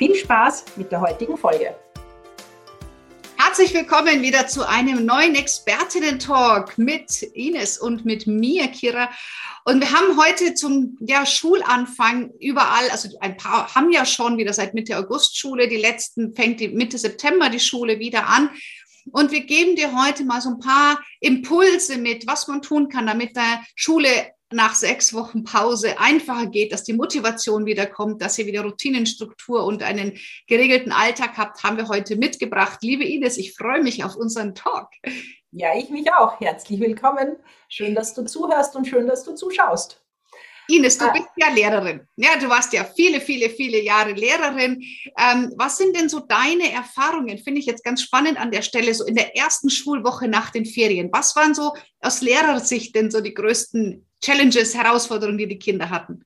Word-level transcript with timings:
Viel 0.00 0.14
Spaß 0.14 0.64
mit 0.76 0.90
der 0.90 1.02
heutigen 1.02 1.36
Folge. 1.36 1.76
Herzlich 3.36 3.74
willkommen 3.74 4.22
wieder 4.22 4.46
zu 4.46 4.66
einem 4.66 5.04
neuen 5.04 5.34
Expertinnen-Talk 5.34 6.78
mit 6.78 7.22
Ines 7.34 7.76
und 7.76 8.06
mit 8.06 8.26
mir, 8.26 8.68
Kira. 8.68 9.10
Und 9.66 9.82
wir 9.82 9.92
haben 9.92 10.18
heute 10.18 10.54
zum 10.54 10.96
ja, 11.00 11.26
Schulanfang 11.26 12.30
überall, 12.40 12.88
also 12.90 13.10
ein 13.20 13.36
paar 13.36 13.74
haben 13.74 13.92
ja 13.92 14.06
schon 14.06 14.38
wieder 14.38 14.54
seit 14.54 14.72
Mitte 14.72 14.96
August 14.96 15.36
Schule, 15.36 15.68
die 15.68 15.76
letzten 15.76 16.34
fängt 16.34 16.60
die 16.60 16.68
Mitte 16.68 16.96
September 16.96 17.50
die 17.50 17.60
Schule 17.60 17.98
wieder 17.98 18.26
an. 18.26 18.48
Und 19.12 19.32
wir 19.32 19.44
geben 19.44 19.76
dir 19.76 20.02
heute 20.02 20.24
mal 20.24 20.40
so 20.40 20.48
ein 20.48 20.60
paar 20.60 20.98
Impulse 21.20 21.98
mit, 21.98 22.26
was 22.26 22.48
man 22.48 22.62
tun 22.62 22.88
kann, 22.88 23.06
damit 23.06 23.36
der 23.36 23.62
Schule 23.74 24.08
nach 24.52 24.74
sechs 24.74 25.14
Wochen 25.14 25.44
Pause 25.44 25.98
einfacher 25.98 26.46
geht, 26.46 26.72
dass 26.72 26.82
die 26.82 26.92
Motivation 26.92 27.66
wieder 27.66 27.86
kommt, 27.86 28.20
dass 28.20 28.38
ihr 28.38 28.46
wieder 28.46 28.62
Routinenstruktur 28.62 29.64
und 29.64 29.82
einen 29.82 30.18
geregelten 30.46 30.92
Alltag 30.92 31.36
habt, 31.36 31.62
haben 31.62 31.76
wir 31.76 31.88
heute 31.88 32.16
mitgebracht. 32.16 32.80
Liebe 32.82 33.04
Ines, 33.04 33.38
ich 33.38 33.54
freue 33.54 33.82
mich 33.82 34.04
auf 34.04 34.16
unseren 34.16 34.54
Talk. 34.54 34.88
Ja, 35.52 35.76
ich 35.76 35.90
mich 35.90 36.12
auch. 36.12 36.40
Herzlich 36.40 36.80
willkommen. 36.80 37.36
Schön, 37.68 37.94
dass 37.94 38.14
du 38.14 38.24
zuhörst 38.24 38.76
und 38.76 38.86
schön, 38.86 39.06
dass 39.06 39.24
du 39.24 39.34
zuschaust. 39.34 40.00
Ines, 40.70 40.98
du 40.98 41.06
ah. 41.06 41.12
bist 41.12 41.28
ja 41.36 41.50
Lehrerin. 41.50 42.00
Ja, 42.16 42.36
du 42.38 42.48
warst 42.48 42.72
ja 42.72 42.84
viele, 42.84 43.20
viele, 43.20 43.50
viele 43.50 43.80
Jahre 43.80 44.12
Lehrerin. 44.12 44.82
Ähm, 45.18 45.52
was 45.56 45.76
sind 45.76 45.96
denn 45.96 46.08
so 46.08 46.20
deine 46.20 46.72
Erfahrungen? 46.72 47.38
Finde 47.38 47.60
ich 47.60 47.66
jetzt 47.66 47.84
ganz 47.84 48.02
spannend 48.02 48.38
an 48.38 48.50
der 48.50 48.62
Stelle, 48.62 48.94
so 48.94 49.04
in 49.04 49.14
der 49.14 49.36
ersten 49.36 49.70
Schulwoche 49.70 50.28
nach 50.28 50.50
den 50.50 50.66
Ferien. 50.66 51.10
Was 51.12 51.34
waren 51.36 51.54
so 51.54 51.74
aus 52.00 52.20
Lehrersicht 52.20 52.94
denn 52.94 53.10
so 53.10 53.20
die 53.20 53.34
größten 53.34 54.06
Challenges, 54.22 54.74
Herausforderungen, 54.74 55.38
die 55.38 55.48
die 55.48 55.58
Kinder 55.58 55.90
hatten? 55.90 56.24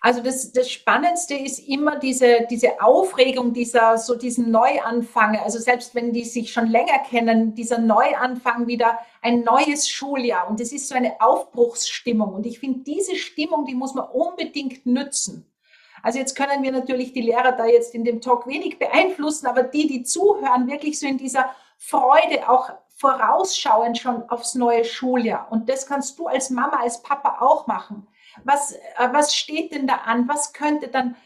Also 0.00 0.22
das, 0.22 0.52
das 0.52 0.70
Spannendste 0.70 1.34
ist 1.34 1.58
immer 1.58 1.98
diese, 1.98 2.46
diese 2.50 2.80
Aufregung, 2.80 3.52
dieser, 3.52 3.98
so 3.98 4.14
diesen 4.14 4.50
Neuanfang. 4.50 5.36
Also 5.38 5.58
selbst 5.58 5.94
wenn 5.94 6.12
die 6.12 6.24
sich 6.24 6.52
schon 6.52 6.66
länger 6.66 6.98
kennen, 6.98 7.54
dieser 7.54 7.78
Neuanfang 7.78 8.66
wieder 8.66 8.98
ein 9.22 9.42
neues 9.42 9.88
Schuljahr. 9.88 10.48
Und 10.48 10.60
es 10.60 10.72
ist 10.72 10.88
so 10.88 10.94
eine 10.94 11.20
Aufbruchsstimmung. 11.20 12.34
Und 12.34 12.46
ich 12.46 12.60
finde, 12.60 12.80
diese 12.80 13.16
Stimmung, 13.16 13.64
die 13.64 13.74
muss 13.74 13.94
man 13.94 14.06
unbedingt 14.08 14.86
nützen. 14.86 15.50
Also 16.02 16.20
jetzt 16.20 16.36
können 16.36 16.62
wir 16.62 16.70
natürlich 16.70 17.12
die 17.12 17.22
Lehrer 17.22 17.52
da 17.52 17.66
jetzt 17.66 17.94
in 17.94 18.04
dem 18.04 18.20
Talk 18.20 18.46
wenig 18.46 18.78
beeinflussen, 18.78 19.46
aber 19.48 19.64
die, 19.64 19.88
die 19.88 20.04
zuhören, 20.04 20.68
wirklich 20.68 21.00
so 21.00 21.06
in 21.06 21.18
dieser 21.18 21.50
Freude 21.78 22.48
auch 22.48 22.70
vorausschauend 22.96 23.98
schon 23.98 24.28
aufs 24.30 24.54
neue 24.54 24.84
Schuljahr. 24.84 25.48
Und 25.50 25.68
das 25.68 25.86
kannst 25.86 26.18
du 26.18 26.26
als 26.26 26.50
Mama, 26.50 26.78
als 26.78 27.02
Papa 27.02 27.38
auch 27.40 27.66
machen. 27.66 28.06
Was, 28.44 28.72
äh, 28.72 29.08
was 29.12 29.34
steht 29.34 29.72
denn 29.72 29.86
da 29.86 29.96
an? 29.96 30.28
Was 30.28 30.52
könnte 30.52 30.88
dann 30.88 31.16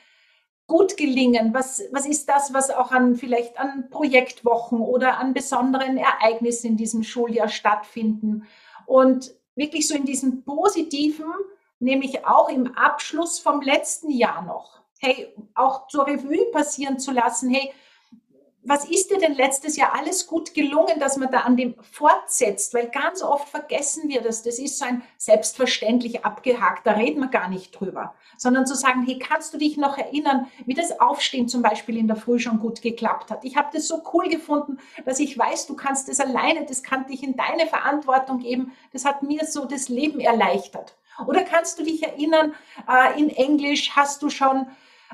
gut 0.66 0.97
gelingen? 0.97 1.53
Was, 1.53 1.83
was 1.91 2.06
ist 2.06 2.28
das, 2.28 2.54
was 2.54 2.71
auch 2.71 2.93
an 2.93 3.16
vielleicht 3.16 3.59
an 3.59 3.91
Projektwochen 3.91 4.81
oder 4.81 5.19
an 5.19 5.34
besonderen 5.34 5.97
Ereignissen 5.97 6.69
in 6.69 6.76
diesem 6.76 7.03
Schuljahr 7.03 7.49
stattfinden? 7.49 8.47
Und 8.87 9.34
wirklich 9.56 9.88
so 9.88 9.94
in 9.94 10.04
diesem 10.04 10.44
positiven, 10.44 11.32
nämlich 11.81 12.25
auch 12.25 12.49
im 12.49 12.75
Abschluss 12.76 13.38
vom 13.38 13.60
letzten 13.62 14.10
Jahr 14.10 14.43
noch. 14.43 14.81
Hey, 15.00 15.34
auch 15.54 15.88
zur 15.88 16.06
Revue 16.06 16.50
passieren 16.53 16.99
zu 16.99 17.10
lassen. 17.10 17.50
Hey, 17.50 17.72
was 18.62 18.84
ist 18.84 19.10
dir 19.10 19.19
denn 19.19 19.34
letztes 19.34 19.76
Jahr 19.76 19.94
alles 19.94 20.26
gut 20.26 20.53
gelungen, 20.53 21.00
dass 21.00 21.16
man 21.16 21.31
da 21.31 21.41
an 21.41 21.56
dem 21.56 21.75
fortsetzt? 21.81 22.75
Weil 22.75 22.88
ganz 22.88 23.22
oft 23.22 23.48
vergessen 23.48 24.09
wir 24.09 24.21
das. 24.21 24.43
Das 24.43 24.59
ist 24.59 24.78
so 24.78 24.84
ein 24.84 25.03
selbstverständlich 25.16 26.25
abgehakt. 26.25 26.87
Da 26.87 26.93
reden 26.93 27.20
wir 27.20 27.28
gar 27.28 27.49
nicht 27.49 27.72
drüber. 27.72 28.15
Sondern 28.37 28.66
zu 28.66 28.75
sagen, 28.75 29.03
hey, 29.06 29.19
kannst 29.19 29.54
du 29.54 29.59
dich 29.59 29.78
noch 29.78 29.97
erinnern, 29.97 30.47
wie 30.66 30.75
das 30.75 31.00
Aufstehen 31.00 31.49
zum 31.49 31.62
Beispiel 31.62 31.97
in 31.97 32.06
der 32.06 32.16
Früh 32.16 32.38
schon 32.38 32.59
gut 32.59 32.82
geklappt 32.82 33.31
hat? 33.31 33.44
Ich 33.44 33.56
habe 33.56 33.70
das 33.72 33.88
so 33.88 34.03
cool 34.12 34.28
gefunden, 34.28 34.78
dass 35.06 35.20
ich 35.20 35.38
weiß, 35.38 35.66
du 35.66 35.75
kannst 35.75 36.09
das 36.09 36.20
alleine, 36.20 36.66
das 36.66 36.82
kann 36.82 37.06
dich 37.06 37.22
in 37.22 37.37
deine 37.37 37.66
Verantwortung 37.66 38.41
geben. 38.41 38.72
Das 38.93 39.06
hat 39.06 39.22
mir 39.22 39.47
so 39.47 39.65
das 39.65 39.88
Leben 39.88 40.20
erleichtert. 40.20 40.97
Oder 41.26 41.43
kannst 41.44 41.78
du 41.78 41.84
dich 41.84 42.03
erinnern, 42.03 42.54
äh, 42.88 43.19
in 43.19 43.31
Englisch 43.31 43.93
hast 43.97 44.22
du 44.22 44.28
schon 44.28 44.66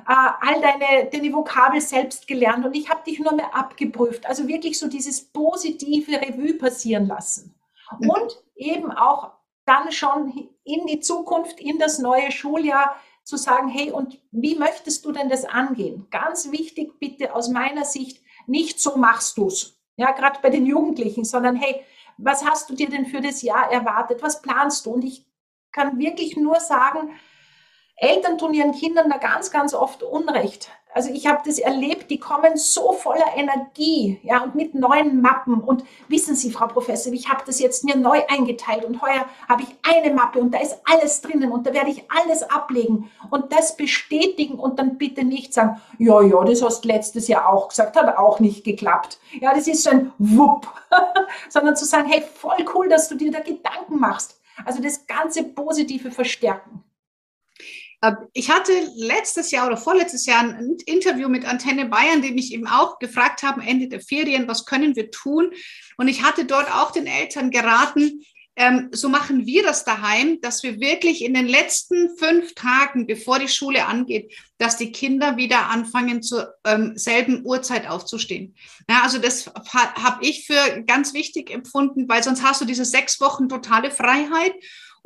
all 0.04 0.60
deine, 0.60 1.10
deine 1.10 1.32
Vokabel 1.32 1.80
selbst 1.80 2.26
gelernt 2.26 2.64
und 2.64 2.74
ich 2.74 2.90
habe 2.90 3.02
dich 3.04 3.18
nur 3.18 3.32
mehr 3.32 3.54
abgeprüft. 3.54 4.26
Also 4.26 4.46
wirklich 4.46 4.78
so 4.78 4.88
dieses 4.88 5.20
positive 5.32 6.20
Revue 6.20 6.54
passieren 6.54 7.06
lassen. 7.06 7.58
Mhm. 7.98 8.10
Und 8.10 8.44
eben 8.56 8.92
auch 8.92 9.32
dann 9.64 9.90
schon 9.90 10.50
in 10.64 10.86
die 10.86 11.00
Zukunft, 11.00 11.60
in 11.60 11.78
das 11.78 11.98
neue 11.98 12.30
Schuljahr 12.30 12.96
zu 13.24 13.36
sagen, 13.36 13.68
hey, 13.68 13.90
und 13.90 14.20
wie 14.30 14.54
möchtest 14.54 15.04
du 15.04 15.12
denn 15.12 15.28
das 15.28 15.44
angehen? 15.44 16.06
Ganz 16.10 16.52
wichtig, 16.52 17.00
bitte 17.00 17.34
aus 17.34 17.48
meiner 17.48 17.84
Sicht, 17.84 18.22
nicht 18.46 18.80
so 18.80 18.96
machst 18.96 19.36
du's. 19.36 19.80
Ja, 19.96 20.12
gerade 20.12 20.38
bei 20.40 20.50
den 20.50 20.66
Jugendlichen, 20.66 21.24
sondern 21.24 21.56
hey, 21.56 21.84
was 22.18 22.44
hast 22.44 22.70
du 22.70 22.74
dir 22.74 22.88
denn 22.88 23.06
für 23.06 23.20
das 23.20 23.42
Jahr 23.42 23.72
erwartet? 23.72 24.22
Was 24.22 24.42
planst 24.42 24.86
du? 24.86 24.90
Und 24.92 25.04
ich 25.04 25.26
kann 25.72 25.98
wirklich 25.98 26.36
nur 26.36 26.60
sagen, 26.60 27.10
Eltern 27.96 28.36
tun 28.36 28.52
ihren 28.52 28.72
Kindern 28.72 29.08
da 29.08 29.16
ganz, 29.16 29.50
ganz 29.50 29.72
oft 29.72 30.02
Unrecht. 30.02 30.70
Also 30.96 31.10
ich 31.10 31.26
habe 31.26 31.42
das 31.44 31.58
erlebt, 31.58 32.10
die 32.10 32.18
kommen 32.18 32.56
so 32.56 32.92
voller 32.92 33.36
Energie, 33.36 34.18
ja, 34.22 34.42
und 34.42 34.54
mit 34.54 34.74
neuen 34.74 35.20
Mappen. 35.20 35.60
Und 35.60 35.84
wissen 36.08 36.34
Sie, 36.34 36.50
Frau 36.50 36.68
Professor, 36.68 37.12
ich 37.12 37.28
habe 37.28 37.42
das 37.44 37.58
jetzt 37.58 37.84
mir 37.84 37.96
neu 37.96 38.22
eingeteilt 38.28 38.82
und 38.82 39.02
heuer 39.02 39.26
habe 39.46 39.62
ich 39.62 39.68
eine 39.82 40.14
Mappe 40.14 40.38
und 40.38 40.54
da 40.54 40.58
ist 40.58 40.78
alles 40.90 41.20
drinnen 41.20 41.52
und 41.52 41.66
da 41.66 41.74
werde 41.74 41.90
ich 41.90 42.04
alles 42.10 42.42
ablegen 42.42 43.10
und 43.28 43.52
das 43.52 43.76
bestätigen 43.76 44.54
und 44.54 44.78
dann 44.78 44.96
bitte 44.96 45.22
nicht 45.22 45.52
sagen, 45.52 45.80
ja, 45.98 46.22
ja, 46.22 46.42
das 46.44 46.62
hast 46.62 46.86
letztes 46.86 47.28
Jahr 47.28 47.46
auch 47.46 47.68
gesagt, 47.68 47.94
hat 47.96 48.16
auch 48.16 48.40
nicht 48.40 48.64
geklappt. 48.64 49.18
Ja, 49.38 49.52
das 49.54 49.68
ist 49.68 49.82
so 49.82 49.90
ein 49.90 50.12
Wupp, 50.16 50.66
sondern 51.50 51.76
zu 51.76 51.84
sagen, 51.84 52.08
hey, 52.08 52.22
voll 52.22 52.64
cool, 52.74 52.88
dass 52.88 53.08
du 53.08 53.16
dir 53.16 53.30
da 53.30 53.40
Gedanken 53.40 53.98
machst. 53.98 54.40
Also 54.64 54.82
das 54.82 55.06
ganze 55.06 55.42
Positive 55.44 56.10
verstärken. 56.10 56.82
Äh, 58.00 58.12
ich 58.32 58.50
hatte 58.50 58.72
letztes 58.96 59.50
Jahr 59.50 59.66
oder 59.66 59.76
vorletztes 59.76 60.26
Jahr 60.26 60.40
ein 60.40 60.76
Interview 60.86 61.28
mit 61.28 61.44
Antenne 61.44 61.86
Bayern, 61.86 62.22
die 62.22 62.32
mich 62.32 62.52
eben 62.52 62.66
auch 62.66 62.98
gefragt 62.98 63.42
haben, 63.42 63.60
Ende 63.60 63.88
der 63.88 64.00
Ferien, 64.00 64.48
was 64.48 64.66
können 64.66 64.96
wir 64.96 65.10
tun? 65.10 65.50
Und 65.96 66.08
ich 66.08 66.22
hatte 66.22 66.44
dort 66.44 66.70
auch 66.72 66.90
den 66.92 67.06
Eltern 67.06 67.50
geraten, 67.50 68.22
ähm, 68.58 68.88
so 68.90 69.10
machen 69.10 69.44
wir 69.44 69.62
das 69.62 69.84
daheim, 69.84 70.40
dass 70.40 70.62
wir 70.62 70.80
wirklich 70.80 71.22
in 71.22 71.34
den 71.34 71.46
letzten 71.46 72.16
fünf 72.16 72.54
Tagen, 72.54 73.06
bevor 73.06 73.38
die 73.38 73.48
Schule 73.48 73.84
angeht, 73.84 74.32
dass 74.56 74.78
die 74.78 74.92
Kinder 74.92 75.36
wieder 75.36 75.68
anfangen, 75.68 76.22
zur 76.22 76.54
ähm, 76.64 76.96
selben 76.96 77.44
Uhrzeit 77.44 77.86
aufzustehen. 77.86 78.54
Ja, 78.88 79.02
also 79.02 79.18
das 79.18 79.52
habe 79.68 80.24
ich 80.24 80.46
für 80.46 80.82
ganz 80.86 81.12
wichtig 81.12 81.50
empfunden, 81.50 82.08
weil 82.08 82.22
sonst 82.22 82.42
hast 82.42 82.62
du 82.62 82.64
diese 82.64 82.86
sechs 82.86 83.20
Wochen 83.20 83.50
totale 83.50 83.90
Freiheit 83.90 84.54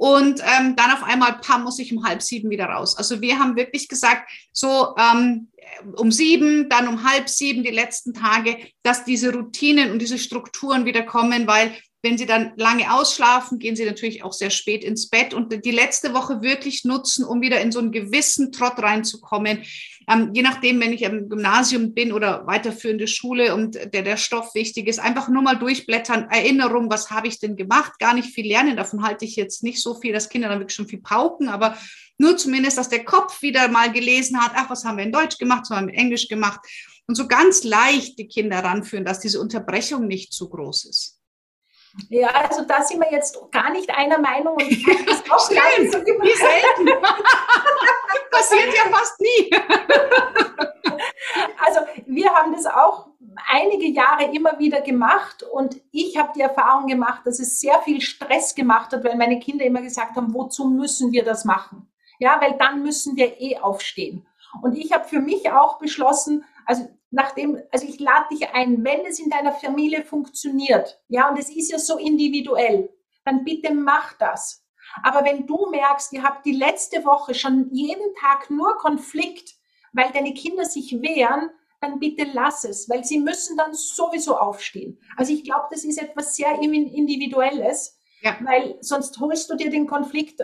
und 0.00 0.40
ähm, 0.40 0.76
dann 0.76 0.92
auf 0.92 1.02
einmal, 1.02 1.40
pam, 1.42 1.64
muss 1.64 1.78
ich 1.78 1.92
um 1.94 2.02
halb 2.04 2.22
sieben 2.22 2.48
wieder 2.48 2.64
raus. 2.64 2.96
Also 2.96 3.20
wir 3.20 3.38
haben 3.38 3.54
wirklich 3.54 3.86
gesagt, 3.86 4.30
so 4.50 4.94
ähm, 4.98 5.48
um 5.94 6.10
sieben, 6.10 6.70
dann 6.70 6.88
um 6.88 7.04
halb 7.04 7.28
sieben 7.28 7.62
die 7.64 7.70
letzten 7.70 8.14
Tage, 8.14 8.56
dass 8.82 9.04
diese 9.04 9.30
Routinen 9.30 9.92
und 9.92 9.98
diese 9.98 10.16
Strukturen 10.16 10.86
wieder 10.86 11.02
kommen, 11.02 11.46
weil 11.46 11.74
wenn 12.02 12.16
sie 12.16 12.24
dann 12.24 12.54
lange 12.56 12.90
ausschlafen, 12.94 13.58
gehen 13.58 13.76
sie 13.76 13.84
natürlich 13.84 14.24
auch 14.24 14.32
sehr 14.32 14.48
spät 14.48 14.84
ins 14.84 15.10
Bett 15.10 15.34
und 15.34 15.66
die 15.66 15.70
letzte 15.70 16.14
Woche 16.14 16.40
wirklich 16.40 16.86
nutzen, 16.86 17.22
um 17.22 17.42
wieder 17.42 17.60
in 17.60 17.70
so 17.70 17.78
einen 17.78 17.92
gewissen 17.92 18.52
Trott 18.52 18.78
reinzukommen. 18.78 19.64
Ähm, 20.08 20.30
je 20.32 20.42
nachdem, 20.42 20.80
wenn 20.80 20.92
ich 20.92 21.06
am 21.06 21.28
Gymnasium 21.28 21.94
bin 21.94 22.12
oder 22.12 22.46
weiterführende 22.46 23.06
Schule 23.06 23.54
und 23.54 23.74
der, 23.74 24.02
der 24.02 24.16
Stoff 24.16 24.54
wichtig 24.54 24.88
ist, 24.88 24.98
einfach 24.98 25.28
nur 25.28 25.42
mal 25.42 25.58
durchblättern, 25.58 26.28
Erinnerung, 26.30 26.90
was 26.90 27.10
habe 27.10 27.28
ich 27.28 27.38
denn 27.38 27.56
gemacht? 27.56 27.98
Gar 27.98 28.14
nicht 28.14 28.34
viel 28.34 28.46
lernen, 28.46 28.76
davon 28.76 29.02
halte 29.02 29.24
ich 29.24 29.36
jetzt 29.36 29.62
nicht 29.62 29.82
so 29.82 29.94
viel, 29.94 30.12
dass 30.12 30.28
Kinder 30.28 30.48
dann 30.48 30.58
wirklich 30.58 30.74
schon 30.74 30.88
viel 30.88 31.00
pauken, 31.00 31.48
aber 31.48 31.76
nur 32.18 32.36
zumindest, 32.36 32.78
dass 32.78 32.88
der 32.88 33.04
Kopf 33.04 33.42
wieder 33.42 33.68
mal 33.68 33.92
gelesen 33.92 34.40
hat, 34.40 34.52
ach, 34.54 34.70
was 34.70 34.84
haben 34.84 34.98
wir 34.98 35.04
in 35.04 35.12
Deutsch 35.12 35.38
gemacht, 35.38 35.66
was 35.68 35.76
haben 35.76 35.86
wir 35.86 35.94
in 35.94 36.00
Englisch 36.00 36.28
gemacht 36.28 36.60
und 37.06 37.14
so 37.14 37.28
ganz 37.28 37.64
leicht 37.64 38.18
die 38.18 38.28
Kinder 38.28 38.60
ranführen, 38.60 39.04
dass 39.04 39.20
diese 39.20 39.40
Unterbrechung 39.40 40.06
nicht 40.06 40.32
zu 40.32 40.48
groß 40.48 40.84
ist. 40.86 41.19
Ja, 42.08 42.28
also 42.28 42.64
da 42.64 42.82
sind 42.82 43.00
wir 43.00 43.10
jetzt 43.10 43.38
gar 43.50 43.70
nicht 43.70 43.90
einer 43.90 44.18
Meinung 44.18 44.54
und 44.54 44.70
ich 44.70 44.86
habe 44.86 45.04
das 45.04 45.22
auch 45.30 45.50
nicht 45.78 45.92
so. 45.92 45.98
Wie 45.98 46.36
selten. 46.36 47.02
Passiert 48.30 48.74
ja 48.76 48.90
fast 48.90 49.20
nie. 49.20 49.50
also 51.66 51.80
wir 52.06 52.32
haben 52.32 52.54
das 52.54 52.66
auch 52.66 53.08
einige 53.48 53.86
Jahre 53.86 54.24
immer 54.32 54.58
wieder 54.58 54.80
gemacht 54.80 55.42
und 55.42 55.80
ich 55.90 56.16
habe 56.16 56.32
die 56.34 56.40
Erfahrung 56.40 56.86
gemacht, 56.86 57.22
dass 57.24 57.40
es 57.40 57.60
sehr 57.60 57.80
viel 57.82 58.00
Stress 58.00 58.54
gemacht 58.54 58.92
hat, 58.92 59.04
weil 59.04 59.16
meine 59.16 59.40
Kinder 59.40 59.64
immer 59.64 59.82
gesagt 59.82 60.16
haben, 60.16 60.32
wozu 60.32 60.66
müssen 60.68 61.12
wir 61.12 61.24
das 61.24 61.44
machen? 61.44 61.88
Ja, 62.18 62.40
weil 62.40 62.56
dann 62.58 62.82
müssen 62.82 63.16
wir 63.16 63.40
eh 63.40 63.58
aufstehen. 63.58 64.26
Und 64.62 64.76
ich 64.76 64.92
habe 64.92 65.08
für 65.08 65.20
mich 65.20 65.50
auch 65.50 65.78
beschlossen, 65.78 66.44
also 66.66 66.88
nachdem, 67.10 67.60
also 67.72 67.86
ich 67.86 67.98
lade 68.00 68.26
dich 68.30 68.50
ein, 68.50 68.84
wenn 68.84 69.04
es 69.06 69.18
in 69.18 69.30
deiner 69.30 69.52
Familie 69.52 70.04
funktioniert, 70.04 71.00
ja, 71.08 71.28
und 71.28 71.38
es 71.38 71.50
ist 71.54 71.70
ja 71.70 71.78
so 71.78 71.98
individuell, 71.98 72.90
dann 73.24 73.44
bitte 73.44 73.74
mach 73.74 74.14
das. 74.14 74.64
Aber 75.02 75.24
wenn 75.24 75.46
du 75.46 75.68
merkst, 75.70 76.12
ihr 76.12 76.22
habt 76.22 76.44
die 76.46 76.52
letzte 76.52 77.04
Woche 77.04 77.34
schon 77.34 77.68
jeden 77.72 78.14
Tag 78.20 78.50
nur 78.50 78.76
Konflikt, 78.78 79.54
weil 79.92 80.10
deine 80.12 80.34
Kinder 80.34 80.64
sich 80.64 81.00
wehren, 81.00 81.50
dann 81.80 81.98
bitte 81.98 82.24
lass 82.32 82.64
es, 82.64 82.88
weil 82.88 83.04
sie 83.04 83.18
müssen 83.18 83.56
dann 83.56 83.72
sowieso 83.72 84.36
aufstehen. 84.36 85.00
Also 85.16 85.32
ich 85.32 85.44
glaube, 85.44 85.68
das 85.70 85.84
ist 85.84 86.00
etwas 86.00 86.36
sehr 86.36 86.60
Individuelles, 86.60 87.98
ja. 88.20 88.36
weil 88.42 88.76
sonst 88.80 89.18
holst 89.18 89.50
du 89.50 89.56
dir 89.56 89.70
den 89.70 89.86
Konflikt 89.86 90.42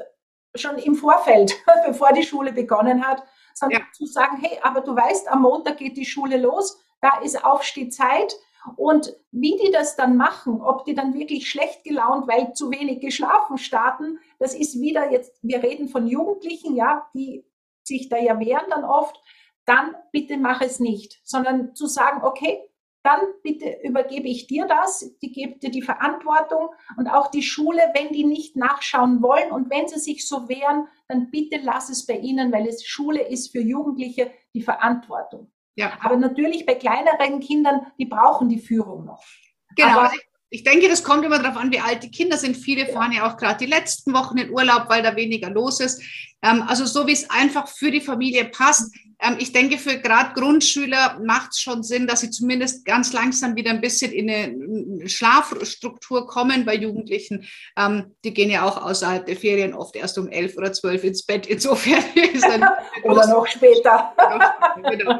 schon 0.54 0.78
im 0.78 0.94
Vorfeld, 0.94 1.54
bevor 1.86 2.12
die 2.12 2.22
Schule 2.22 2.52
begonnen 2.52 3.06
hat, 3.06 3.22
sondern 3.56 3.80
ja. 3.80 3.86
zu 3.92 4.06
sagen, 4.06 4.36
hey, 4.40 4.58
aber 4.62 4.82
du 4.82 4.94
weißt, 4.94 5.28
am 5.28 5.42
Montag 5.42 5.78
geht 5.78 5.96
die 5.96 6.04
Schule 6.04 6.36
los, 6.36 6.78
da 7.00 7.20
ist 7.20 7.42
Aufstehzeit 7.42 8.36
und 8.76 9.14
wie 9.30 9.56
die 9.56 9.70
das 9.70 9.96
dann 9.96 10.16
machen, 10.16 10.60
ob 10.60 10.84
die 10.84 10.94
dann 10.94 11.14
wirklich 11.14 11.48
schlecht 11.48 11.82
gelaunt, 11.84 12.28
weil 12.28 12.52
zu 12.52 12.70
wenig 12.70 13.00
geschlafen 13.00 13.58
starten, 13.58 14.18
das 14.38 14.54
ist 14.54 14.80
wieder 14.80 15.10
jetzt, 15.10 15.38
wir 15.42 15.62
reden 15.62 15.88
von 15.88 16.06
Jugendlichen, 16.06 16.76
ja, 16.76 17.08
die 17.14 17.44
sich 17.82 18.08
da 18.08 18.18
ja 18.18 18.38
wehren 18.38 18.68
dann 18.68 18.84
oft, 18.84 19.18
dann 19.64 19.94
bitte 20.12 20.36
mach 20.36 20.60
es 20.60 20.78
nicht, 20.78 21.20
sondern 21.24 21.74
zu 21.74 21.86
sagen, 21.86 22.22
okay, 22.24 22.60
dann 23.06 23.20
bitte 23.44 23.78
übergebe 23.84 24.26
ich 24.26 24.48
dir 24.48 24.66
das, 24.66 25.14
die 25.22 25.30
gebe 25.30 25.60
dir 25.60 25.70
die 25.70 25.82
Verantwortung 25.82 26.70
und 26.96 27.06
auch 27.06 27.30
die 27.30 27.44
Schule, 27.44 27.80
wenn 27.94 28.12
die 28.12 28.24
nicht 28.24 28.56
nachschauen 28.56 29.22
wollen 29.22 29.52
und 29.52 29.70
wenn 29.70 29.86
sie 29.86 30.00
sich 30.00 30.26
so 30.26 30.48
wehren, 30.48 30.88
dann 31.06 31.30
bitte 31.30 31.60
lass 31.62 31.88
es 31.88 32.04
bei 32.04 32.18
ihnen, 32.18 32.50
weil 32.50 32.66
es 32.66 32.84
Schule 32.84 33.22
ist 33.22 33.52
für 33.52 33.60
Jugendliche 33.60 34.32
die 34.54 34.62
Verantwortung. 34.62 35.52
Ja. 35.76 35.96
Aber 36.00 36.16
natürlich 36.16 36.66
bei 36.66 36.74
kleineren 36.74 37.38
Kindern, 37.38 37.86
die 37.96 38.06
brauchen 38.06 38.48
die 38.48 38.58
Führung 38.58 39.04
noch. 39.04 39.22
Genau. 39.76 40.00
Aber 40.00 40.10
ich 40.50 40.64
denke, 40.64 40.88
das 40.88 41.04
kommt 41.04 41.24
immer 41.24 41.38
darauf 41.38 41.58
an, 41.58 41.70
wie 41.70 41.80
alt 41.80 42.02
die 42.02 42.10
Kinder 42.10 42.36
sind. 42.38 42.56
Viele 42.56 42.86
fahren 42.86 43.12
ja 43.12 43.30
auch 43.30 43.36
gerade 43.36 43.58
die 43.58 43.70
letzten 43.70 44.14
Wochen 44.14 44.38
in 44.38 44.50
Urlaub, 44.50 44.88
weil 44.88 45.02
da 45.02 45.14
weniger 45.14 45.50
los 45.50 45.78
ist. 45.78 46.02
Ähm, 46.42 46.62
also 46.62 46.84
so 46.84 47.06
wie 47.06 47.12
es 47.12 47.30
einfach 47.30 47.68
für 47.68 47.90
die 47.90 48.00
Familie 48.00 48.44
passt. 48.44 48.94
Ähm, 49.20 49.36
ich 49.38 49.52
denke, 49.52 49.78
für 49.78 49.98
gerade 49.98 50.34
Grundschüler 50.34 51.18
macht 51.24 51.52
es 51.52 51.60
schon 51.60 51.82
Sinn, 51.82 52.06
dass 52.06 52.20
sie 52.20 52.30
zumindest 52.30 52.84
ganz 52.84 53.12
langsam 53.12 53.56
wieder 53.56 53.70
ein 53.70 53.80
bisschen 53.80 54.12
in 54.12 54.30
eine 54.30 55.08
Schlafstruktur 55.08 56.26
kommen 56.26 56.66
bei 56.66 56.74
Jugendlichen. 56.74 57.46
Ähm, 57.78 58.14
die 58.24 58.34
gehen 58.34 58.50
ja 58.50 58.64
auch 58.64 58.82
außerhalb 58.82 59.24
der 59.24 59.36
Ferien 59.36 59.72
oft 59.72 59.96
erst 59.96 60.18
um 60.18 60.28
elf 60.28 60.56
oder 60.56 60.72
zwölf 60.72 61.02
ins 61.04 61.24
Bett. 61.24 61.46
Insofern 61.46 62.04
ist 62.14 62.44
dann 62.44 62.64
oder 63.04 63.26
noch 63.28 63.46
später. 63.46 64.14
genau. 64.90 65.12